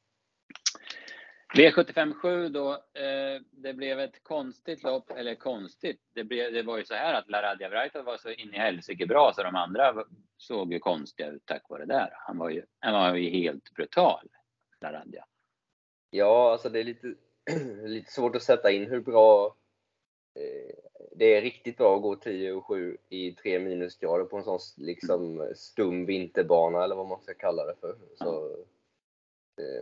V757 1.55 2.49
då, 2.49 2.73
eh, 2.73 3.43
det 3.51 3.75
blev 3.75 4.01
ett 4.01 4.23
konstigt 4.23 4.83
lopp, 4.83 5.11
eller 5.11 5.35
konstigt, 5.35 6.01
det, 6.15 6.25
blev, 6.25 6.53
det 6.53 6.63
var 6.63 6.79
ju 6.79 6.85
så 6.85 6.95
här 6.95 7.15
att 7.15 7.31
Laradja 7.31 7.69
Vrajta 7.69 8.03
var 8.03 8.17
så 8.17 8.31
in 8.31 8.55
i 8.55 8.59
helsike 8.59 9.07
bra 9.07 9.33
så 9.35 9.43
de 9.43 9.55
andra 9.55 10.05
såg 10.37 10.73
ju 10.73 10.79
konstiga 10.79 11.29
ut 11.29 11.47
tack 11.47 11.63
vare 11.69 11.87
det 11.87 11.95
där. 11.95 12.11
Han 12.13 12.39
var 12.39 12.51
ju, 12.51 12.63
han 12.79 12.93
var 12.93 13.15
ju 13.15 13.31
helt 13.31 13.71
brutal, 13.71 14.29
Laradja. 14.81 15.25
ja, 16.11 16.53
alltså 16.53 16.69
det 16.69 16.81
är 16.81 16.85
lite, 16.85 17.15
lite 17.89 18.13
svårt 18.13 18.37
att 18.37 18.43
sätta 18.43 18.71
in 18.71 18.91
hur 18.91 19.01
bra 19.01 19.57
eh, 20.35 20.75
det 21.13 21.37
är 21.37 21.43
riktigt 21.43 21.77
bra 21.77 21.97
att 21.97 22.03
gå 22.03 22.17
10 22.17 22.53
och 22.53 22.67
7 22.67 22.97
i 23.09 23.33
3 23.33 23.59
minusgrader 23.59 24.25
på 24.25 24.37
en 24.37 24.45
sån 24.45 24.59
liksom 24.77 25.53
stum 25.57 26.07
vinterbana 26.07 26.85
eller 26.85 26.97
vad 26.97 27.09
man 27.09 27.23
ska 27.23 27.35
kalla 27.35 27.67
det 27.67 27.75
för. 27.81 27.97
Så, 28.19 28.47
eh, 28.47 28.67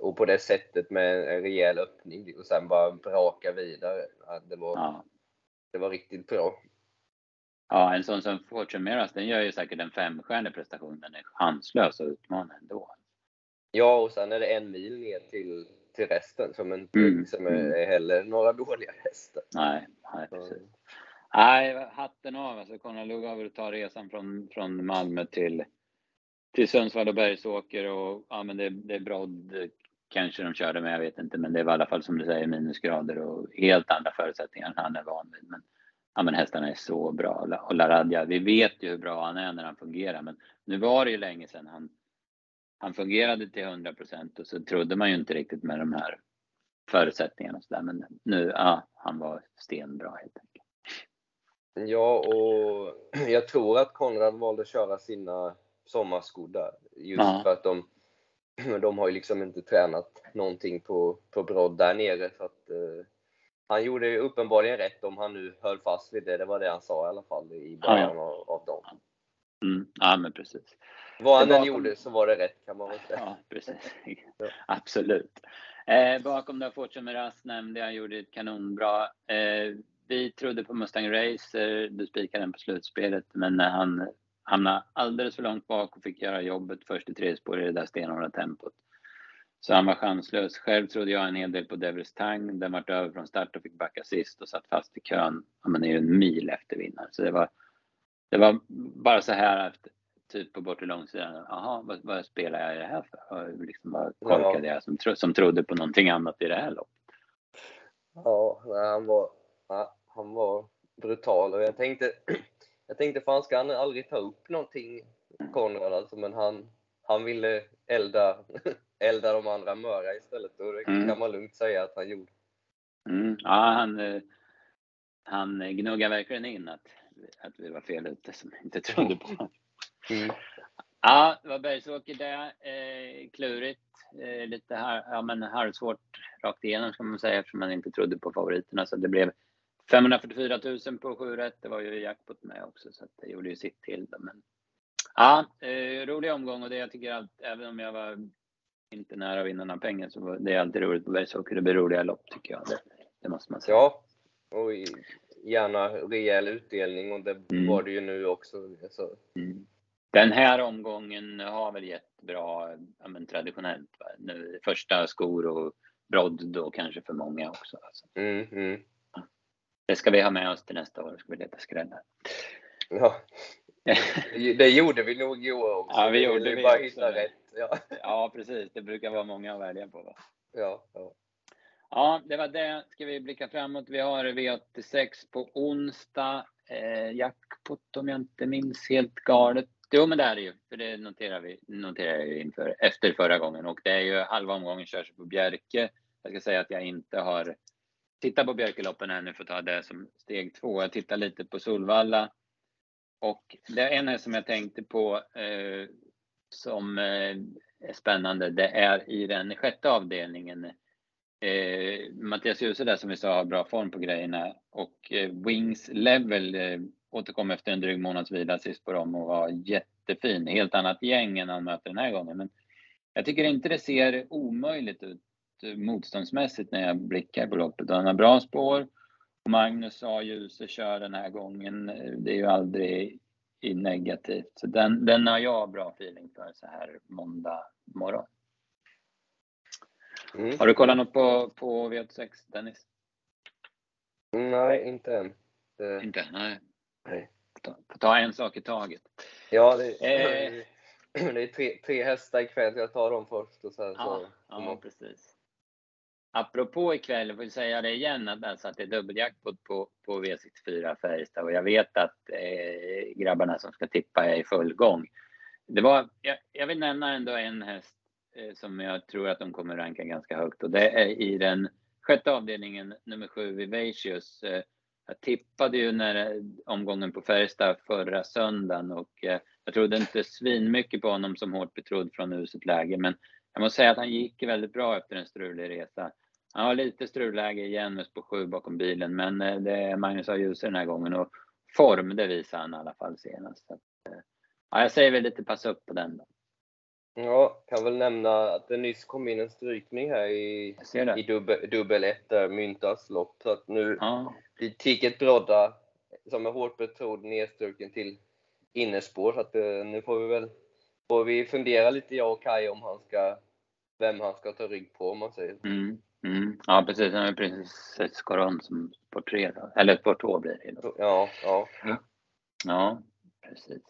och 0.01 0.17
på 0.17 0.25
det 0.25 0.39
sättet 0.39 0.91
med 0.91 1.19
en 1.29 1.43
rejäl 1.43 1.79
öppning 1.79 2.37
och 2.39 2.47
sen 2.47 2.69
bara 2.69 2.93
braka 2.93 3.53
vidare. 3.53 4.03
Det, 4.49 4.57
var, 4.57 4.77
Ja. 4.77 5.05
det 5.73 5.79
var 5.79 5.91
riktigt 5.91 6.27
bra. 6.27 6.63
ja, 7.69 7.95
en 7.95 8.05
sån 8.05 8.23
som 8.23 8.39
Fortune 8.49 8.91
Miras, 8.91 9.13
den 9.13 9.27
gör 9.27 9.41
ju 9.41 9.53
säkert 9.53 9.81
en 9.81 9.91
femstjärnig 9.91 10.55
prestation. 10.55 11.01
Den 11.01 11.15
är 11.15 11.23
chanslös 11.25 12.01
att 12.01 12.07
utmana 12.09 12.55
ändå. 12.61 12.95
Ja, 13.71 13.97
och 14.01 14.13
sen 14.13 14.33
är 14.33 14.41
det 14.41 14.47
en 14.55 14.71
mil 14.71 14.99
ner 15.01 15.21
till, 15.21 15.67
till 15.95 16.07
resten 16.07 16.55
som 16.55 16.73
inte 16.73 16.99
Mm, 16.99 17.19
liksom 17.19 17.47
är, 17.47 17.51
mm. 17.51 17.89
heller 17.89 18.25
några 18.25 18.53
dåliga 18.53 18.93
hästar. 19.05 19.43
Nej, 19.55 19.87
nej 20.15 20.27
Så, 20.31 20.37
precis. 20.37 20.63
Nej, 21.35 21.89
hatten 21.93 22.37
av. 22.37 22.59
Alltså 22.59 22.79
Konrad 22.79 23.09
Lugauer 23.09 23.49
tar 23.49 23.73
resan 23.73 24.11
från, 24.11 24.49
från 24.53 24.87
Malmö 24.87 25.27
till, 25.27 25.65
till 26.53 26.69
Sundsvall 26.69 27.09
och 27.09 27.15
Bergsåker 27.15 27.91
och 27.91 28.27
ja, 28.29 28.43
men 28.43 28.57
det, 28.57 28.69
det 28.69 28.95
är 28.95 29.01
brodd 29.01 29.71
kanske 30.09 30.43
de 30.43 30.55
körde 30.55 30.81
med, 30.81 30.95
jag 30.95 30.99
vet 30.99 31.19
inte, 31.19 31.39
men 31.39 31.53
det 31.53 31.63
var 31.63 31.73
i 31.73 31.75
alla 31.75 31.87
fall 31.87 32.03
som 32.03 32.19
du 32.19 32.25
säger 32.25 32.47
minusgrader 32.47 33.19
och 33.19 33.47
helt 33.55 33.91
andra 33.91 34.11
förutsättningar 34.11 34.69
än 34.69 34.75
han 34.77 34.97
är 34.97 35.03
van 35.03 35.31
vid. 35.33 35.51
Men, 35.51 35.63
ja, 36.15 36.23
men 36.23 36.35
hästarna 36.35 36.71
är 36.71 36.75
så 36.75 37.13
bra 37.13 37.63
och 37.69 37.75
Laradja, 37.75 38.25
vi 38.25 38.39
vet 38.39 38.83
ju 38.83 38.89
hur 38.89 38.99
bra 38.99 39.25
han 39.25 39.37
är 39.37 39.53
när 39.53 39.65
han 39.65 39.77
fungerar, 39.77 40.23
men 40.23 40.37
nu 40.65 40.79
var 40.79 41.05
det 41.05 41.11
ju 41.11 41.17
länge 41.17 41.49
sedan 41.49 41.67
han, 41.67 41.89
han 42.79 42.95
fungerade 42.95 43.49
till 43.49 43.63
100 43.63 43.95
procent 43.95 44.39
och 44.39 44.47
så 44.47 44.65
trodde 44.65 44.97
man 44.97 45.11
ju 45.11 45.15
inte 45.15 45.35
riktigt 45.35 45.63
med 45.63 45.79
de 45.79 45.93
här 45.93 46.19
förutsättningarna 46.91 47.59
och 47.59 47.65
så 47.65 47.75
där, 47.75 47.83
men 47.83 48.05
nu, 48.23 48.53
ja, 48.55 48.89
han 48.95 49.19
var 49.19 49.43
stenbra 49.57 50.11
helt 50.11 50.39
enkelt. 50.39 50.65
Ja, 51.91 52.19
och 52.19 52.95
jag 53.29 53.49
tror 53.49 53.79
att 53.79 53.95
Konrad 53.95 54.35
valde 54.35 54.63
att 54.63 54.69
köra 54.69 54.99
sina 54.99 55.55
sommarskor 55.91 56.49
där. 56.49 56.71
Just 56.97 57.19
Ja. 57.23 57.41
för 57.43 57.53
att 57.53 57.63
de, 57.63 57.89
de 58.81 58.99
har 58.99 59.09
ju 59.09 59.15
liksom 59.15 59.43
inte 59.43 59.63
tränat 59.63 60.23
någonting 60.35 60.81
på, 60.81 61.19
på 61.31 61.43
brodd 61.43 61.79
där 61.79 61.95
nere. 61.95 62.31
Så 62.37 62.45
att, 62.45 62.71
eh, 62.71 63.07
han 63.67 63.85
gjorde 63.85 64.09
ju 64.09 64.19
uppenbarligen 64.19 64.77
rätt 64.77 65.05
om 65.05 65.17
han 65.19 65.33
nu 65.33 65.55
höll 65.63 65.79
fast 65.79 66.13
vid 66.13 66.25
det. 66.25 66.37
Det 66.37 66.45
var 66.45 66.61
det 66.61 66.71
han 66.71 66.83
sa 66.83 67.07
i 67.07 67.09
alla 67.09 67.23
fall 67.23 67.53
i 67.53 67.77
början 67.77 68.19
av, 68.19 68.51
av 68.51 68.65
dagen. 68.67 69.01
Mm, 69.65 69.87
ja, 70.01 70.17
men 70.17 70.33
precis. 70.33 70.77
Vad 71.21 71.39
han 71.39 71.51
än 71.51 71.65
gjorde 71.65 71.97
så 71.97 72.11
var 72.11 72.27
det 72.27 72.39
rätt 72.39 72.67
kan 72.67 72.77
man 72.77 72.89
väl 72.89 72.99
säga. 72.99 73.21
Ja, 73.21 73.37
precis. 73.49 73.93
Ja. 74.05 74.47
Absolut. 74.67 75.41
Eh, 75.87 76.23
bakom 76.23 76.59
där 76.59 76.71
Fortune 76.71 77.13
Miraz 77.13 77.45
nämnde 77.45 77.81
jag, 77.81 77.95
gjorde 77.95 78.19
ett 78.19 78.31
kanonbra. 78.31 79.03
Eh, 79.27 79.75
vi 80.07 80.33
trodde 80.33 80.65
på 80.65 80.75
Mustang 80.75 81.11
Racer, 81.13 81.89
du 81.89 82.07
spikade 82.07 82.43
den 82.45 82.53
på 82.53 82.59
slutspelet, 82.59 83.25
men 83.33 83.57
när 83.57 83.71
han 83.71 84.09
hamnade 84.49 84.85
alldeles 84.93 85.37
för 85.37 85.43
långt 85.43 85.67
bak 85.67 85.97
och 85.97 86.03
fick 86.03 86.23
göra 86.23 86.43
jobbet 86.43 86.79
först 86.87 87.09
i 87.09 87.15
tredje 87.15 87.37
spår 87.37 87.61
i 87.61 87.65
det 87.65 87.73
där 87.73 87.87
stenhårda 87.87 88.31
tempot. 88.31 88.73
Så 89.61 89.75
han 89.75 89.87
var 89.87 89.95
chanslös. 89.95 90.59
Själv 90.59 90.87
trodde 90.87 91.11
jag 91.11 91.29
en 91.29 91.35
hel 91.35 91.53
del 91.53 91.65
på 91.65 91.77
Devils 91.77 92.15
Tang. 92.15 92.59
Den 92.59 92.73
vart 92.73 92.91
över 92.91 93.11
från 93.11 93.27
start 93.27 93.57
och 93.57 93.63
fick 93.63 93.79
backa 93.79 94.05
sist 94.05 94.43
och 94.43 94.49
satt 94.49 94.69
fast 94.69 94.97
i 94.97 95.01
kön. 95.01 95.43
Ja, 95.63 95.71
men 95.71 95.81
det 95.81 95.87
är 95.87 95.91
ju 95.91 95.99
en 95.99 96.19
mil 96.19 96.51
efter 96.51 96.77
vinnaren. 96.77 97.09
Så 97.13 97.23
det 97.23 97.31
var, 97.31 97.49
det 98.31 98.39
var 98.39 98.61
bara 99.03 99.23
så 99.23 99.33
här 99.33 99.69
efter, 99.69 99.93
typ 100.33 100.53
på 100.53 100.61
bortre 100.61 100.87
långsidan. 100.87 101.35
Jaha, 101.35 101.83
vad, 101.83 102.01
vad 102.03 102.27
spelar 102.27 102.61
jag 102.61 102.77
i 102.77 102.79
det 102.79 102.87
här 102.87 103.07
för? 103.11 103.55
Liksom 103.59 103.91
vad 103.91 104.15
korkade 104.19 104.67
jag 104.67 104.83
som, 104.83 104.97
tro, 104.97 105.17
som 105.17 105.35
trodde 105.35 105.63
på 105.63 105.75
någonting 105.75 106.11
annat 106.11 106.43
i 106.43 106.49
det 106.49 106.55
här 106.55 106.71
loppet. 106.71 106.95
Ja, 108.15 108.63
nej, 108.67 108.89
han 108.89 109.07
var, 109.07 109.31
ja, 109.69 109.97
han 110.07 110.33
var 110.33 110.69
brutal 111.03 111.55
och 111.55 111.63
jag 111.63 111.77
tänkte, 111.77 112.13
jag 112.89 112.99
tänkte 112.99 113.21
fan 113.21 113.43
ska 113.43 113.57
han 113.57 113.71
aldrig 113.71 114.09
ta 114.11 114.17
upp 114.17 114.49
någonting, 114.49 115.01
Konrad 115.53 115.93
alltså, 115.93 116.17
men 116.17 116.33
han, 116.33 116.71
han 117.03 117.25
ville 117.25 117.63
elda, 117.87 118.39
elda 118.99 119.33
de 119.33 119.47
andra 119.47 119.75
möra 119.75 120.15
istället 120.15 120.61
och 120.61 120.73
det 120.73 120.85
Mm. 120.87 121.09
kan 121.09 121.19
man 121.19 121.33
lugnt 121.33 121.55
säga 121.57 121.83
att 121.83 121.97
han 121.97 122.09
gjorde. 122.09 122.33
Mm, 123.09 123.37
ja, 123.39 123.51
han, 123.51 124.01
eh, 124.01 124.23
han 125.23 125.77
gnuggar 125.77 126.09
verkligen 126.09 126.45
in 126.45 126.69
att, 126.69 126.87
att 127.41 127.53
vi 127.59 127.69
var 127.71 127.81
fel 127.81 128.07
ute 128.07 128.33
som 128.33 128.51
inte 128.65 128.81
trodde 128.81 129.17
på 129.17 129.27
honom. 129.29 129.49
Mm. 130.11 130.31
Ja, 131.01 131.39
det 131.43 131.49
var 131.49 131.59
Bergsåker 131.59 132.15
där. 132.15 132.45
Eh, 132.61 133.29
klurigt. 133.31 133.81
Eh, 134.23 134.47
lite 134.49 134.75
här, 134.75 135.05
ja, 135.11 135.23
men 135.23 135.43
halvsvårt 135.43 136.01
rakt 136.43 136.65
igenom 136.65 136.93
ska 136.93 137.03
man 137.03 137.19
säga 137.19 137.39
eftersom 137.39 137.61
man 137.61 137.73
inte 137.73 137.91
trodde 137.91 138.19
på 138.19 138.33
favoriterna. 138.33 138.87
Så 138.87 138.97
det 138.97 139.09
blev 139.09 139.33
544 139.91 140.61
000 140.87 140.99
på 140.99 141.17
7 141.17 141.37
rätt. 141.37 141.57
Det 141.61 141.69
var 141.69 141.81
ju 141.81 142.01
jackpot 142.01 142.43
med 142.43 142.65
också 142.65 142.93
så 142.93 143.07
det 143.21 143.27
gjorde 143.27 143.49
ju 143.49 143.57
sitt 143.57 143.83
till. 143.83 144.07
Det. 144.11 144.19
Men, 144.19 144.43
ja, 145.15 145.47
eh, 145.61 146.07
rolig 146.07 146.33
omgång 146.33 146.63
och 146.63 146.71
det 146.71 146.77
jag 146.77 146.93
tycker 146.93 147.13
allt, 147.13 147.41
även 147.41 147.69
om 147.69 147.79
jag 147.79 147.93
var 147.93 148.29
inte 148.91 149.17
nära 149.17 149.41
att 149.41 149.47
vinna 149.47 149.65
några 149.65 149.81
pengar 149.81 150.09
så 150.09 150.35
det 150.35 150.55
är 150.55 150.61
alltid 150.61 150.83
roligt 150.83 151.05
på 151.05 151.11
Bergsåker. 151.11 151.55
Det 151.55 151.63
blir 151.63 151.75
roliga 151.75 152.03
lopp 152.03 152.27
tycker 152.31 152.53
jag. 152.53 152.63
Det, 152.69 152.79
det 153.23 153.29
måste 153.29 153.53
man 153.53 153.61
säga. 153.61 153.77
Ja, 153.77 154.05
och 154.51 154.73
gärna 155.45 155.89
rejäl 155.89 156.49
utdelning 156.49 157.13
och 157.13 157.21
det 157.25 157.51
mm. 157.53 157.67
var 157.67 157.83
det 157.83 157.91
ju 157.91 158.01
nu 158.01 158.27
också. 158.27 158.57
Så. 158.91 159.17
Mm. 159.37 159.67
Den 160.11 160.33
här 160.33 160.61
omgången 160.61 161.41
har 161.41 161.73
väl 161.73 161.85
gett 161.85 162.21
bra, 162.23 162.77
ja, 162.99 163.09
men 163.09 163.27
traditionellt. 163.27 163.91
Va? 163.99 164.07
Nu, 164.19 164.59
första 164.65 165.07
skor 165.07 165.47
och 165.47 165.73
brodd 166.09 166.47
då 166.47 166.71
kanske 166.71 167.03
för 167.03 167.13
många 167.13 167.51
också. 167.51 167.77
Alltså. 167.83 168.07
Mm, 168.15 168.47
mm. 168.53 168.81
Det 169.89 169.97
ska 169.97 170.11
vi 170.11 170.21
ha 170.21 170.31
med 170.31 170.51
oss 170.51 170.65
till 170.65 170.75
nästa 170.75 171.03
år, 171.03 171.17
ska 171.19 171.33
vi 171.33 171.37
leta 171.37 171.59
skrällar. 171.59 172.03
Ja, 172.89 173.17
det 174.59 174.69
gjorde 174.69 175.03
vi 175.03 175.15
nog 175.15 175.47
i 175.47 175.53
år 175.53 175.75
också. 175.77 176.01
Ja, 176.01 176.09
vi 176.09 176.25
gjorde 176.25 176.55
vi 176.55 176.63
bara 176.63 176.73
också. 176.73 176.83
hitta 176.83 177.13
rätt. 177.13 177.33
Ja. 177.55 177.79
ja, 178.03 178.33
precis. 178.35 178.73
Det 178.73 178.83
brukar 178.83 179.11
vara 179.11 179.25
många 179.25 179.55
att 179.55 179.61
välja 179.61 179.89
på. 179.89 180.03
Va? 180.03 180.17
Ja, 180.53 180.85
ja. 180.93 181.13
Ja, 181.91 182.23
det 182.25 182.37
var 182.37 182.49
det. 182.49 182.85
Ska 182.91 183.07
vi 183.07 183.21
blicka 183.21 183.49
framåt? 183.49 183.85
Vi 183.89 183.99
har 183.99 184.25
V86 184.25 185.09
på 185.31 185.49
onsdag. 185.53 186.47
Eh, 186.69 187.13
jackpot 187.13 187.97
om 187.97 188.09
jag 188.09 188.21
inte 188.21 188.47
minns 188.47 188.89
helt 188.91 189.15
galet. 189.15 189.69
Jo, 189.91 190.07
men 190.07 190.19
det 190.19 190.25
är 190.25 190.35
det 190.35 190.43
ju. 190.43 190.53
För 190.69 190.77
det 190.77 190.97
noterar 190.97 191.41
vi 191.41 191.59
noterar 191.69 192.19
jag 192.19 192.29
inför, 192.29 192.77
efter 192.79 193.13
förra 193.13 193.39
gången. 193.39 193.67
Och 193.67 193.81
det 193.85 193.91
är 193.91 194.01
ju 194.01 194.19
halva 194.19 194.55
omgången 194.55 194.87
körs 194.87 195.13
på 195.17 195.25
Bjerke. 195.25 195.91
Jag 196.23 196.33
ska 196.33 196.41
säga 196.41 196.61
att 196.61 196.71
jag 196.71 196.83
inte 196.83 197.19
har 197.19 197.57
Titta 198.21 198.45
på 198.45 198.55
Björkeloppen 198.55 199.11
här 199.11 199.23
nu 199.23 199.35
för 199.35 199.43
att 199.43 199.49
ta 199.49 199.63
det 199.63 199.83
som 199.83 200.09
steg 200.17 200.55
två. 200.55 200.83
Jag 200.83 200.93
tittar 200.93 201.17
lite 201.17 201.45
på 201.45 201.59
Solvalla. 201.59 202.33
Och 203.21 203.57
det 203.69 203.91
ena 203.91 204.19
som 204.19 204.35
jag 204.35 204.47
tänkte 204.47 204.83
på 204.83 205.17
eh, 205.17 205.89
som 206.51 206.99
eh, 206.99 207.37
är 207.81 207.93
spännande. 207.93 208.51
Det 208.51 208.69
är 208.69 209.11
i 209.11 209.27
den 209.27 209.57
sjätte 209.57 209.91
avdelningen. 209.91 210.65
Eh, 211.41 212.13
Mattias 212.13 212.63
Djuse 212.63 212.85
där 212.85 212.97
som 212.97 213.11
vi 213.11 213.17
sa 213.17 213.35
har 213.35 213.45
bra 213.45 213.65
form 213.65 213.91
på 213.91 213.99
grejerna 213.99 214.55
och 214.71 215.13
eh, 215.13 215.31
Wings 215.31 215.91
Level 215.93 216.55
eh, 216.55 216.81
återkom 217.11 217.51
efter 217.51 217.73
en 217.73 217.81
dryg 217.81 218.01
månads 218.01 218.31
vila 218.31 218.59
sist 218.59 218.85
på 218.85 218.93
dem 218.93 219.15
och 219.15 219.27
var 219.27 219.49
jättefin. 219.49 220.47
Helt 220.47 220.75
annat 220.75 221.03
gäng 221.03 221.39
än 221.39 221.49
han 221.49 221.65
möter 221.65 221.91
den 221.91 221.99
här 221.99 222.13
gången. 222.13 222.37
Men 222.37 222.49
jag 223.15 223.25
tycker 223.25 223.45
inte 223.45 223.69
det 223.69 223.79
ser 223.79 224.27
omöjligt 224.31 225.03
ut 225.03 225.21
motståndsmässigt 225.77 226.73
när 226.73 226.87
jag 226.87 226.97
blickar 226.97 227.47
på 227.47 227.57
loppet. 227.57 227.91
Han 227.91 228.07
har 228.07 228.15
bra 228.15 228.41
spår. 228.41 228.89
Och 229.45 229.51
Magnus 229.51 230.03
A. 230.03 230.23
Djuse 230.23 230.69
kör 230.69 231.01
den 231.01 231.15
här 231.15 231.31
gången. 231.31 231.87
Det 232.19 232.31
är 232.31 232.37
ju 232.37 232.47
aldrig 232.47 233.21
i 233.61 233.75
negativt. 233.75 234.53
Så 234.55 234.67
den, 234.67 235.05
den 235.05 235.27
har 235.27 235.39
jag 235.39 235.71
bra 235.71 235.91
feeling 235.91 236.31
för 236.35 236.53
så 236.55 236.67
här 236.67 236.99
måndag 237.07 237.67
morgon. 237.85 238.27
Mm. 240.35 240.59
Har 240.59 240.67
du 240.67 240.75
kollat 240.75 240.97
något 240.97 241.13
på, 241.13 241.49
på 241.49 241.91
V86 241.93 242.29
Dennis? 242.47 242.87
Nej, 244.33 244.89
inte 244.89 245.17
än. 245.17 245.33
Det... 245.79 246.05
Inte? 246.05 246.25
Nej. 246.33 246.61
Nej. 247.09 247.31
Ta, 247.63 247.77
ta 247.99 248.19
en 248.19 248.33
sak 248.33 248.57
i 248.57 248.61
taget. 248.61 249.03
Ja, 249.51 249.77
det, 249.77 249.91
eh. 249.91 250.65
det 251.35 251.43
är 251.43 251.47
tre, 251.47 251.79
tre 251.87 252.05
hästar 252.05 252.41
ikväll. 252.41 252.77
Jag 252.77 252.93
tar 252.93 253.11
dem 253.11 253.27
först 253.27 253.65
och 253.65 253.73
sen 253.73 253.95
ja, 253.99 254.05
så. 254.05 254.27
Ja, 254.49 254.79
precis. 254.83 255.38
Apropå 256.39 256.95
ikväll, 256.95 257.29
jag 257.29 257.37
får 257.37 257.45
säga 257.45 257.83
det 257.83 257.95
igen, 257.95 258.29
att, 258.29 258.45
alltså 258.45 258.69
att 258.69 258.77
det 258.77 258.83
är 258.83 258.87
dubbeljackpot 258.87 259.65
på, 259.65 259.89
på 260.07 260.25
V64 260.25 260.97
Färjestad 261.01 261.45
och 261.45 261.53
jag 261.53 261.63
vet 261.63 261.97
att 261.97 262.31
eh, 262.33 263.23
grabbarna 263.23 263.59
som 263.59 263.73
ska 263.73 263.87
tippa 263.87 264.25
är 264.25 264.35
i 264.35 264.45
full 264.45 264.75
gång. 264.75 265.07
Det 265.67 265.81
var, 265.81 266.09
jag, 266.23 266.37
jag 266.53 266.67
vill 266.67 266.79
nämna 266.79 267.15
ändå 267.15 267.33
en 267.33 267.63
häst 267.63 267.95
eh, 268.37 268.55
som 268.55 268.81
jag 268.81 269.07
tror 269.07 269.29
att 269.29 269.39
de 269.39 269.53
kommer 269.53 269.77
ranka 269.77 270.05
ganska 270.05 270.37
högt 270.37 270.63
och 270.63 270.71
det 270.71 270.89
är 270.89 271.07
i 271.07 271.39
den 271.39 271.69
sjätte 272.01 272.33
avdelningen, 272.33 272.95
nummer 273.05 273.29
sju, 273.29 273.53
Vivacious. 273.53 274.43
Eh, 274.43 274.63
jag 275.07 275.21
tippade 275.21 275.79
ju 275.79 275.93
när 275.93 276.15
eh, 276.15 276.43
omgången 276.67 277.13
på 277.13 277.21
Färjestad 277.21 277.77
förra 277.87 278.25
söndagen 278.25 278.91
och 278.93 279.25
eh, 279.25 279.41
jag 279.65 279.75
trodde 279.75 279.97
inte 279.97 280.25
svinmycket 280.25 281.01
på 281.01 281.11
honom 281.11 281.37
som 281.37 281.53
hårt 281.53 281.75
betrodd 281.75 282.11
från 282.13 282.33
uselt 282.33 282.67
läge, 282.67 282.97
men 282.97 283.15
jag 283.55 283.61
måste 283.61 283.77
säga 283.77 283.91
att 283.91 283.97
han 283.97 284.11
gick 284.11 284.43
väldigt 284.43 284.73
bra 284.73 284.99
efter 284.99 285.17
en 285.17 285.27
strulig 285.27 285.71
resa. 285.71 286.13
Har 286.55 286.75
lite 286.75 287.07
strulläge 287.07 287.63
igen 287.63 288.05
på 288.15 288.23
sju 288.23 288.47
bakom 288.47 288.79
bilen, 288.79 289.17
men 289.17 289.41
eh, 289.41 289.61
det 289.61 289.73
är 289.73 289.97
Magnus 289.97 290.29
A. 290.29 290.37
Djuse 290.37 290.67
den 290.67 290.75
här 290.75 290.85
gången 290.85 291.15
och 291.15 291.31
form, 291.77 292.17
det 292.17 292.27
visar 292.27 292.59
han 292.59 292.75
i 292.75 292.77
alla 292.77 292.95
fall 292.95 293.19
senast. 293.19 293.67
Så 293.67 293.75
eh, 293.75 294.19
ja, 294.71 294.83
jag 294.83 294.93
säger 294.93 295.11
väl 295.11 295.23
lite 295.23 295.45
pass 295.45 295.67
upp 295.67 295.87
på 295.87 295.93
den 295.93 296.17
då. 296.17 296.25
Ja, 297.15 297.63
kan 297.67 297.85
väl 297.85 297.97
nämna 297.97 298.51
att 298.51 298.69
det 298.69 298.77
nyss 298.77 299.05
kom 299.05 299.29
in 299.29 299.41
en 299.41 299.51
strykning 299.51 300.11
här 300.11 300.27
i, 300.29 300.77
i 301.17 301.23
dubbel, 301.23 301.71
dubbel 301.71 302.05
ett 302.05 302.29
där, 302.29 302.49
Myntas 302.49 303.11
lopp. 303.11 303.37
Så 303.43 303.51
att 303.51 303.69
nu 303.69 303.99
ja. 304.01 304.35
blir 304.57 304.71
Ticket 304.71 305.19
Brodda, 305.19 305.75
som 306.31 306.47
är 306.47 306.51
hårt 306.51 306.77
betrodd, 306.77 307.25
nedstruken 307.25 307.91
till 307.91 308.19
innerspår. 308.73 309.33
Så 309.33 309.41
att 309.41 309.55
eh, 309.55 309.85
nu 309.85 310.03
får 310.03 310.19
vi 310.21 310.27
väl 310.27 310.51
får 311.09 311.25
vi 311.25 311.45
fundera 311.45 311.91
lite, 311.91 312.17
jag 312.17 312.33
och 312.33 312.43
Kaj, 312.43 312.69
om 312.69 312.83
han 312.83 312.99
ska, 312.99 313.39
vem 313.99 314.21
han 314.21 314.35
ska 314.35 314.53
ta 314.53 314.67
rygg 314.67 314.93
på 314.93 315.11
om 315.11 315.19
man 315.19 315.33
säger. 315.33 315.57
Mm. 315.65 315.99
Mm. 316.27 316.61
Ja, 316.67 316.85
precis. 316.87 317.13
Han 317.13 317.25
har 317.25 317.33
precis 317.33 318.01
ett 318.01 318.15
Scoron 318.15 318.61
som 318.61 318.93
spår 319.11 319.21
3, 319.21 319.53
eller 319.77 319.97
spår 319.97 320.15
2 320.15 320.39
blir 320.39 320.59
det. 320.65 320.81
Då. 320.83 320.95
Ja, 320.99 321.29
ja. 321.43 321.69
Ja, 322.65 323.03
precis. 323.43 323.83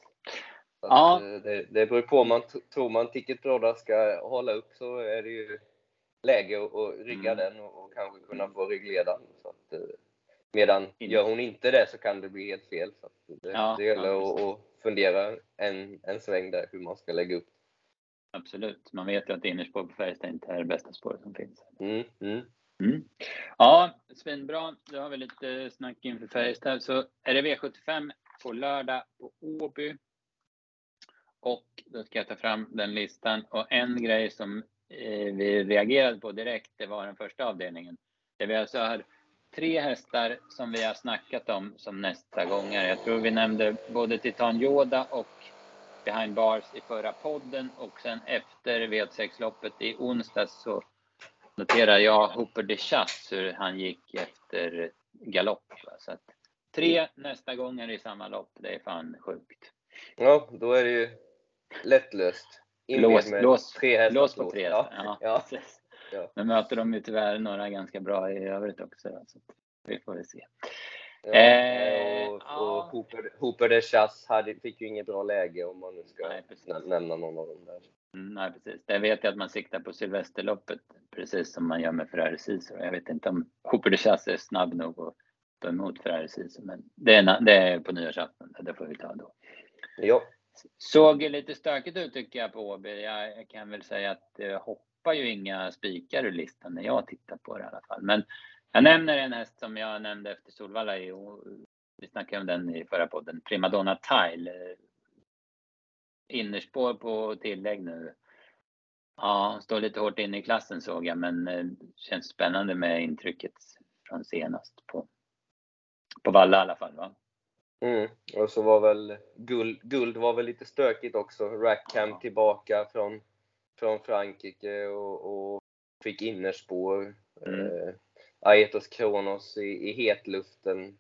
ja. 0.80 1.22
Eh, 1.22 1.42
det, 1.42 1.66
det 1.70 1.86
beror 1.86 2.02
på 2.02 2.24
man 2.24 2.42
tror 2.74 2.90
man 2.90 3.10
Ticket 3.10 3.42
Brodda 3.42 3.74
ska 3.74 4.20
hålla 4.22 4.52
upp 4.52 4.70
så 4.74 4.98
är 4.98 5.22
det 5.22 5.30
ju 5.30 5.58
läge 6.22 6.64
att, 6.64 6.74
att 6.74 7.06
rygga 7.06 7.32
mm. 7.32 7.36
den 7.36 7.60
och, 7.60 7.84
och, 7.84 7.94
kanske 7.94 8.20
kunna 8.20 8.48
få 8.48 8.66
ryggledaren. 8.66 9.20
Så 9.42 9.48
att, 9.48 9.72
eh, 9.72 9.88
medan 10.52 10.86
gör 10.98 11.22
hon 11.22 11.40
inte 11.40 11.70
det 11.70 11.86
så 11.90 11.98
kan 11.98 12.20
det 12.20 12.28
bli 12.28 12.50
helt 12.50 12.68
fel. 12.68 12.92
Så 13.00 13.08
det, 13.26 13.50
ja, 13.50 13.74
det 13.78 13.84
gäller 13.84 14.08
ja, 14.08 14.34
att, 14.34 14.40
att 14.40 14.82
fundera 14.82 15.36
en, 15.56 16.00
en 16.02 16.20
sväng 16.20 16.50
där 16.50 16.66
hur 16.72 16.80
man 16.80 16.96
ska 16.96 17.12
lägga 17.12 17.36
upp 17.36 17.48
Absolut. 18.30 18.92
Man 18.92 19.06
vet 19.06 19.28
ju 19.28 19.32
att 19.32 19.44
innerspår 19.44 19.84
på 19.84 19.94
Färjestad 19.94 20.30
inte 20.30 20.46
är 20.46 20.58
det 20.58 20.64
bästa 20.64 20.92
spåret 20.92 21.22
som 21.22 21.34
finns. 21.34 21.64
Mm, 21.80 22.04
mm. 22.20 22.42
Mm. 22.82 23.04
Ja, 23.58 24.00
svinbra. 24.14 24.76
Då 24.84 25.00
har 25.00 25.08
vi 25.08 25.16
lite 25.16 25.70
snack 25.70 25.96
inför 26.00 26.26
Färjestad. 26.26 26.82
Så 26.82 27.04
är 27.22 27.34
det 27.34 27.42
V75 27.42 28.10
på 28.42 28.52
lördag 28.52 29.02
på 29.18 29.32
Åby. 29.40 29.96
Och 31.40 31.66
då 31.86 32.04
ska 32.04 32.18
jag 32.18 32.28
ta 32.28 32.36
fram 32.36 32.68
den 32.70 32.94
listan. 32.94 33.44
Och 33.50 33.72
en 33.72 34.02
grej 34.02 34.30
som 34.30 34.58
eh, 34.88 35.34
vi 35.34 35.64
reagerade 35.64 36.20
på 36.20 36.32
direkt, 36.32 36.70
det 36.76 36.86
var 36.86 37.06
den 37.06 37.16
första 37.16 37.44
avdelningen. 37.44 37.96
Där 38.36 38.46
vi 38.46 38.56
alltså 38.56 38.78
har 38.78 39.04
tre 39.56 39.80
hästar 39.80 40.38
som 40.48 40.72
vi 40.72 40.84
har 40.84 40.94
snackat 40.94 41.48
om 41.48 41.74
som 41.76 42.00
nästa 42.00 42.44
gångare. 42.44 42.88
Jag 42.88 43.04
tror 43.04 43.18
vi 43.18 43.30
nämnde 43.30 43.76
både 43.88 44.18
Titan 44.18 44.62
Yoda 44.62 45.04
och 45.10 45.26
behind 46.08 46.34
bars 46.34 46.64
i 46.74 46.80
förra 46.80 47.12
podden 47.12 47.70
och 47.78 48.00
sen 48.00 48.18
efter 48.26 48.80
V86-loppet 48.80 49.72
i 49.78 49.94
onsdags 49.98 50.62
så 50.62 50.82
noterar 51.56 51.98
jag 51.98 52.28
Hooper 52.28 52.62
de 52.62 52.76
Chasse 52.76 53.36
hur 53.36 53.52
han 53.52 53.78
gick 53.78 54.14
efter 54.14 54.92
galopp. 55.12 55.72
Så 55.98 56.12
att 56.12 56.20
tre 56.74 57.08
nästa 57.14 57.54
gånger 57.54 57.90
i 57.90 57.98
samma 57.98 58.28
lopp, 58.28 58.50
det 58.60 58.74
är 58.74 58.78
fan 58.78 59.16
sjukt. 59.20 59.72
Ja, 60.16 60.48
då 60.52 60.72
är 60.72 60.84
det 60.84 60.90
ju 60.90 61.08
lättlöst. 61.84 62.62
Lås, 62.88 63.30
lås, 63.30 63.72
tre 63.72 64.10
lås 64.10 64.34
på 64.34 64.50
tre. 64.50 64.62
Ja. 64.62 64.88
Ja, 64.92 65.18
ja. 65.20 65.42
ja. 66.12 66.32
Men 66.34 66.46
möter 66.46 66.76
de 66.76 66.94
ju 66.94 67.00
tyvärr 67.00 67.38
några 67.38 67.70
ganska 67.70 68.00
bra 68.00 68.32
i 68.32 68.44
övrigt 68.44 68.80
också. 68.80 69.08
Så 69.26 69.40
vi 69.84 70.00
får 70.00 70.14
väl 70.14 70.24
se. 70.24 70.46
Ja, 71.22 71.32
eh, 71.32 72.28
och, 72.28 72.34
och 72.34 72.42
ja. 72.46 72.88
Hooper, 72.92 73.30
Hooper 73.38 73.68
de 73.68 73.80
Chass 73.80 74.26
hade, 74.28 74.54
fick 74.54 74.80
ju 74.80 74.86
inget 74.86 75.06
bra 75.06 75.22
läge 75.22 75.64
om 75.64 75.80
man 75.80 75.94
nu 75.94 76.02
ska 76.06 76.28
nej, 76.28 76.42
nämna 76.86 77.16
någon 77.16 77.38
av 77.38 77.46
dem 77.46 77.64
där. 77.64 77.80
Mm, 78.14 78.34
nej, 78.34 78.52
precis. 78.52 78.82
Det 78.86 78.98
vet 78.98 79.24
jag 79.24 79.30
att 79.30 79.38
man 79.38 79.48
siktar 79.48 79.80
på 79.80 79.92
Sylvesterloppet, 79.92 80.80
precis 81.10 81.52
som 81.52 81.68
man 81.68 81.80
gör 81.80 81.92
med 81.92 82.10
Ferrari 82.10 82.38
Sisu. 82.38 82.74
Jag 82.78 82.90
vet 82.90 83.08
inte 83.08 83.28
om 83.28 83.50
Hooper 83.62 83.90
de 83.90 83.96
Chass 83.96 84.28
är 84.28 84.36
snabb 84.36 84.74
nog 84.74 85.00
att 85.00 85.14
ta 85.58 85.68
emot 85.68 86.02
Ferrari 86.02 86.28
Sisu, 86.28 86.62
men 86.62 86.82
det 86.94 87.14
är, 87.14 87.40
det 87.40 87.52
är 87.52 87.80
på 87.80 87.92
nyårsafton. 87.92 88.54
Det 88.60 88.74
får 88.74 88.86
vi 88.86 88.96
ta 88.96 89.14
då. 89.14 89.32
Ja. 89.96 90.22
Såg 90.78 91.22
lite 91.22 91.54
stökigt 91.54 91.96
ut 91.96 92.12
tycker 92.12 92.38
jag 92.38 92.52
på 92.52 92.70
Åby. 92.70 93.02
Jag, 93.02 93.38
jag 93.38 93.48
kan 93.48 93.70
väl 93.70 93.82
säga 93.82 94.10
att 94.10 94.30
det 94.36 94.56
hoppar 94.56 95.12
ju 95.12 95.30
inga 95.30 95.72
spikar 95.72 96.24
ur 96.24 96.32
listan 96.32 96.74
när 96.74 96.82
jag 96.82 97.06
tittar 97.06 97.36
på 97.36 97.58
det 97.58 97.64
i 97.64 97.66
alla 97.66 97.80
fall. 97.88 98.02
Men 98.02 98.24
jag 98.72 98.84
nämner 98.84 99.18
en 99.18 99.32
häst 99.32 99.58
som 99.58 99.76
jag 99.76 100.02
nämnde 100.02 100.32
efter 100.32 100.52
Solvalla. 100.52 100.98
I, 100.98 101.12
vi 101.96 102.08
snackade 102.08 102.40
om 102.40 102.46
den 102.46 102.76
i 102.76 102.84
förra 102.84 103.06
podden. 103.06 103.40
Primadonna 103.40 103.96
Tile. 103.96 104.76
Innerspår 106.28 106.94
på 106.94 107.36
tillägg 107.36 107.82
nu. 107.82 108.14
Ja, 109.16 109.58
står 109.62 109.80
lite 109.80 110.00
hårt 110.00 110.18
inne 110.18 110.38
i 110.38 110.42
klassen 110.42 110.80
såg 110.80 111.06
jag, 111.06 111.18
men 111.18 111.48
eh, 111.48 111.64
känns 111.96 112.28
spännande 112.28 112.74
med 112.74 113.02
intrycket 113.02 113.52
från 114.08 114.24
senast 114.24 114.86
på, 114.86 115.08
På 116.22 116.30
Valla 116.30 116.56
i 116.56 116.60
alla 116.60 116.76
fall 116.76 116.94
va? 116.94 117.14
Mm. 117.80 118.08
Och 118.36 118.50
så 118.50 118.62
var 118.62 118.80
väl 118.80 119.16
guld, 119.36 119.80
guld 119.82 120.16
var 120.16 120.34
väl 120.34 120.46
lite 120.46 120.64
stökigt 120.64 121.16
också. 121.16 121.48
Rackham 121.48 122.10
ja. 122.10 122.18
tillbaka 122.20 122.86
från, 122.92 123.20
från 123.78 124.00
Frankrike 124.00 124.86
och, 124.86 125.54
och 125.54 125.62
fick 126.04 126.22
innerspår. 126.22 127.14
Mm. 127.46 127.60
Eh, 127.60 127.94
Aetos 128.40 128.88
Kronos 128.88 129.56
i, 129.56 129.90
i 129.90 129.92
hetluften 129.92 130.98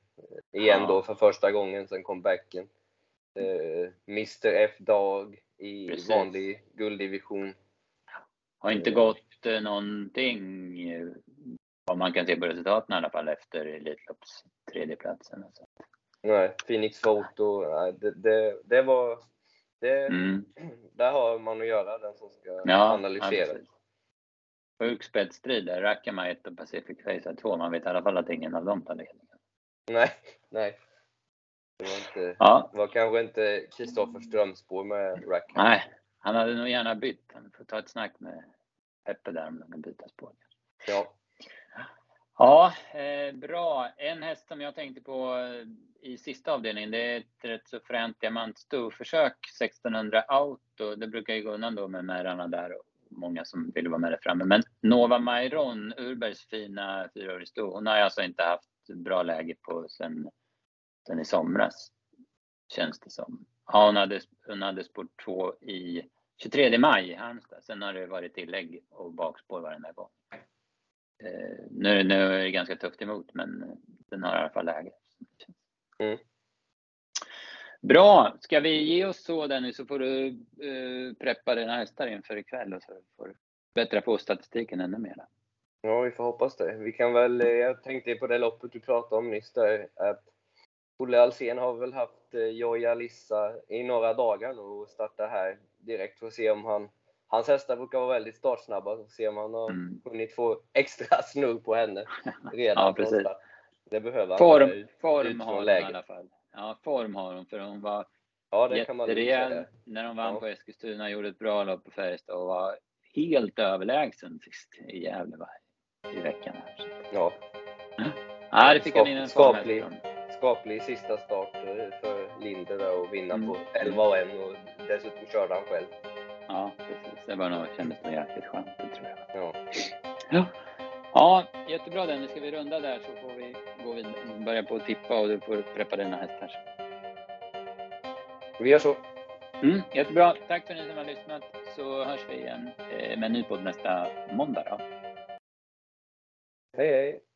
igen 0.52 0.88
då 0.88 1.02
för 1.02 1.14
första 1.14 1.52
gången 1.52 1.88
sedan 1.88 2.02
comebacken. 2.02 2.68
Eh, 3.34 3.92
Mr 4.06 4.46
F 4.46 4.78
Dag 4.78 5.38
i 5.58 5.88
Precis. 5.88 6.10
vanlig 6.10 6.64
gulddivision. 6.74 7.54
Har 8.58 8.70
inte 8.70 8.90
gått 8.90 9.46
eh, 9.46 9.60
någonting 9.60 10.78
vad 11.88 11.98
man 11.98 12.12
kan 12.12 12.26
se 12.26 12.36
på 12.36 12.46
resultaten 12.46 12.94
i 12.94 12.96
alla 12.96 13.10
fall 13.10 13.28
efter 13.28 13.66
Elitlopps 13.66 14.44
tredjeplatsen. 14.72 15.44
Alltså. 15.44 15.66
Nej, 16.22 16.54
Phoenix 16.66 17.02
Photo, 17.02 17.64
det, 17.90 18.10
det, 18.10 18.60
det 18.64 18.82
var... 18.82 19.18
Det, 19.80 20.06
mm. 20.06 20.44
Där 20.92 21.12
har 21.12 21.38
man 21.38 21.60
att 21.60 21.66
göra, 21.66 21.98
den 21.98 22.14
som 22.14 22.30
ska 22.30 22.62
ja, 22.64 22.92
analysera. 22.92 23.58
Ja, 23.58 23.77
Sjuk 24.78 25.04
spetsstrid 25.04 25.66
där. 25.66 25.82
Rakama 25.82 26.28
1 26.28 26.46
och 26.46 26.56
Pacific 26.56 27.02
Face 27.04 27.34
2. 27.34 27.56
Man 27.56 27.72
vet 27.72 27.84
i 27.84 27.88
alla 27.88 28.02
fall 28.02 28.16
att 28.16 28.30
ingen 28.30 28.54
av 28.54 28.64
dem 28.64 28.82
tar 28.82 28.94
ledningen. 28.94 29.38
Nej, 29.90 30.10
nej. 30.48 30.78
Det 31.78 31.84
var, 31.84 31.96
inte, 31.96 32.36
ja. 32.38 32.70
var 32.72 32.86
kanske 32.86 33.20
inte 33.20 33.66
Kristoffer 33.76 34.20
Strömsborg 34.20 34.88
med 34.88 35.30
Rackham. 35.30 35.64
Nej, 35.64 35.84
han 36.18 36.34
hade 36.34 36.54
nog 36.54 36.68
gärna 36.68 36.94
bytt. 36.94 37.30
Han 37.34 37.50
får 37.56 37.64
ta 37.64 37.78
ett 37.78 37.88
snack 37.88 38.20
med 38.20 38.44
Peppe 39.04 39.32
där 39.32 39.48
om 39.48 39.60
de 39.60 39.72
kan 39.72 39.80
byta 39.80 40.08
spår. 40.08 40.32
Ja. 40.86 41.14
Ja, 42.38 42.72
eh, 42.98 43.34
bra. 43.34 43.88
En 43.96 44.22
häst 44.22 44.48
som 44.48 44.60
jag 44.60 44.74
tänkte 44.74 45.00
på 45.00 45.36
eh, 45.36 45.66
i 46.10 46.18
sista 46.18 46.52
avdelningen, 46.52 46.90
det 46.90 46.98
är 46.98 47.16
ett 47.18 47.44
rätt 47.44 47.68
så 47.68 47.80
fränt 47.80 48.20
diamantstorförsök, 48.20 49.36
1600 49.60 50.20
Auto. 50.20 50.94
Det 50.96 51.06
brukar 51.06 51.34
ju 51.34 51.42
gå 51.42 51.50
undan 51.50 51.74
då 51.74 51.88
med 51.88 52.04
märarna 52.04 52.48
där 52.48 52.76
många 53.10 53.44
som 53.44 53.70
vill 53.74 53.88
vara 53.88 53.98
med 53.98 54.12
där 54.12 54.18
framme. 54.22 54.44
Men 54.44 54.62
Nova 54.80 55.18
Mairon, 55.18 55.92
Urbergs 55.96 56.48
fina 56.48 57.08
fyraårig 57.14 57.48
sto, 57.48 57.74
hon 57.74 57.86
har 57.86 57.96
alltså 57.96 58.22
inte 58.22 58.42
haft 58.42 58.68
bra 58.94 59.22
läge 59.22 59.54
på 59.62 59.86
sen, 59.88 60.30
sen 61.06 61.20
i 61.20 61.24
somras. 61.24 61.92
Känns 62.68 63.00
det 63.00 63.10
som. 63.10 63.46
Ja, 63.66 63.86
hon 63.86 63.96
hade, 63.96 64.20
hon 64.46 64.62
hade 64.62 64.84
spår 64.84 65.08
2 65.24 65.54
i 65.60 66.02
23 66.42 66.78
maj 66.78 67.10
i 67.10 67.14
Halmstad. 67.14 67.64
Sen 67.64 67.82
har 67.82 67.92
det 67.92 68.06
varit 68.06 68.34
tillägg 68.34 68.84
och 68.90 69.12
bakspår 69.12 69.60
varenda 69.60 69.92
gång. 69.92 70.10
Eh, 71.24 71.64
nu, 71.70 72.04
nu 72.04 72.14
är 72.14 72.38
det 72.38 72.50
ganska 72.50 72.76
tufft 72.76 73.02
emot, 73.02 73.34
men 73.34 73.78
den 74.10 74.22
har 74.22 74.36
i 74.36 74.38
alla 74.38 74.50
fall 74.50 74.66
läge. 74.66 74.90
Mm. 75.98 76.18
Bra! 77.80 78.36
Ska 78.40 78.60
vi 78.60 78.82
ge 78.82 79.04
oss 79.04 79.24
så 79.24 79.46
Dennis 79.46 79.76
så 79.76 79.86
får 79.86 79.98
du 79.98 80.28
uh, 80.64 81.14
preppa 81.14 81.54
dina 81.54 81.76
hästar 81.76 82.06
inför 82.06 82.36
ikväll 82.36 82.74
och 82.74 82.82
så 82.82 82.92
får 83.16 83.26
du 83.26 83.34
bättra 83.74 84.00
på 84.00 84.18
statistiken 84.18 84.80
ännu 84.80 84.98
mer. 84.98 85.16
Ja, 85.80 86.00
vi 86.00 86.10
får 86.10 86.24
hoppas 86.24 86.56
det. 86.56 86.76
Vi 86.76 86.92
kan 86.92 87.12
väl, 87.12 87.40
eh, 87.40 87.48
jag 87.48 87.82
tänkte 87.82 88.14
på 88.14 88.26
det 88.26 88.38
loppet 88.38 88.72
du 88.72 88.80
pratade 88.80 89.16
om 89.16 89.30
nyss 89.30 89.52
där, 89.52 89.88
att 89.96 90.22
Olle 90.96 91.20
Alsen 91.20 91.58
har 91.58 91.74
väl 91.74 91.92
haft 91.92 92.34
eh, 92.34 92.40
Joja 92.40 92.94
Lissa 92.94 93.52
i 93.68 93.82
några 93.82 94.14
dagar 94.14 94.54
nu 94.54 94.60
och 94.60 94.88
startar 94.88 95.28
här 95.28 95.58
direkt 95.78 96.18
för 96.18 96.26
att 96.26 96.32
se 96.32 96.50
om 96.50 96.64
han 96.64 96.88
Hans 97.30 97.48
hästar 97.48 97.76
brukar 97.76 97.98
vara 97.98 98.12
väldigt 98.12 98.36
startsnabba, 98.36 98.96
så 98.96 99.08
se 99.08 99.28
om 99.28 99.36
han 99.36 99.54
har 99.54 99.70
mm. 99.70 100.00
hunnit 100.04 100.34
få 100.34 100.60
extra 100.72 101.22
snurr 101.22 101.58
på 101.58 101.74
henne 101.74 102.04
redan 102.52 102.86
ja, 102.86 102.92
precis. 102.92 103.26
Det 103.90 104.00
behöver 104.00 104.28
han. 104.28 104.38
Form, 104.38 104.86
form 105.00 105.40
har 105.40 105.54
hon 105.54 105.68
i 105.68 105.72
alla 105.72 106.02
fall. 106.02 106.28
Ja, 106.52 106.78
form 106.84 107.14
har 107.14 107.34
hon, 107.34 107.46
för 107.46 107.58
hon 107.58 107.80
var 107.80 108.06
ja, 108.50 108.76
jätterejäl 108.76 109.64
när 109.84 110.04
hon 110.04 110.16
vann 110.16 110.34
ja. 110.34 110.40
på 110.40 110.46
Eskilstuna, 110.46 111.10
gjorde 111.10 111.28
ett 111.28 111.38
bra 111.38 111.64
lopp 111.64 111.84
på 111.84 111.90
Färjestad 111.90 112.36
och 112.36 112.46
var 112.46 112.76
helt 113.14 113.58
överlägsen 113.58 114.38
sist 114.42 114.68
i 114.88 115.04
Gävle 115.04 115.36
i 116.12 116.20
veckan. 116.20 116.54
Här. 116.56 116.88
Ja. 117.12 117.32
Ja, 118.50 118.74
det 118.74 118.80
fick 118.80 118.92
Skap, 118.92 119.06
han 119.06 119.12
in 119.12 119.18
en 119.18 119.28
skaplig, 119.28 119.84
skaplig 120.38 120.82
sista 120.82 121.16
start 121.16 121.52
för 121.52 122.40
Linder 122.40 122.78
där 122.78 123.00
och 123.00 123.14
vinna 123.14 123.34
mm. 123.34 123.48
på 123.48 123.56
11 123.74 124.02
och 124.02 124.16
1 124.16 124.28
och 124.34 124.84
dessutom 124.88 125.26
körde 125.32 125.54
han 125.54 125.64
själv. 125.64 125.86
Ja, 126.48 126.70
precis. 126.76 127.26
Det 127.26 127.34
var 127.34 127.50
nog, 127.50 127.66
kändes 127.76 128.02
nog 128.04 128.12
jäkligt 128.12 128.44
skönt, 128.44 128.66
det 128.78 128.94
tror 128.94 129.08
jag. 129.08 129.18
Ja. 129.34 129.54
ja. 130.30 130.46
Ja, 131.14 131.44
jättebra 131.68 132.06
Dennis. 132.06 132.30
Ska 132.30 132.40
vi 132.40 132.50
runda 132.50 132.80
där 132.80 132.98
så 132.98 133.28
får 133.28 133.34
vi 133.34 133.47
gå 133.88 133.94
vidare, 133.94 134.44
börja 134.44 134.62
på 134.62 134.76
att 134.76 134.86
tippa 134.86 135.20
och 135.20 135.28
du 135.28 135.40
får 135.40 135.62
preppa 135.74 135.96
dina 135.96 136.16
hästar. 136.16 136.50
Vi 138.60 138.70
gör 138.70 138.78
så. 138.78 138.96
Mm, 139.62 139.80
jättebra. 139.94 140.34
Tack 140.48 140.66
för 140.66 140.74
att 140.74 140.80
ni 140.80 140.88
som 140.88 140.96
har 140.96 141.04
lyssnat 141.04 141.42
så 141.76 142.04
hörs 142.04 142.20
vi 142.28 142.34
igen 142.34 142.70
eh, 142.78 143.18
med 143.18 143.24
en 143.24 143.32
ny 143.32 143.42
podd 143.42 143.64
nästa 143.64 144.08
måndag. 144.32 144.64
Då. 144.70 144.78
Hej 146.76 146.88
hej! 146.88 147.27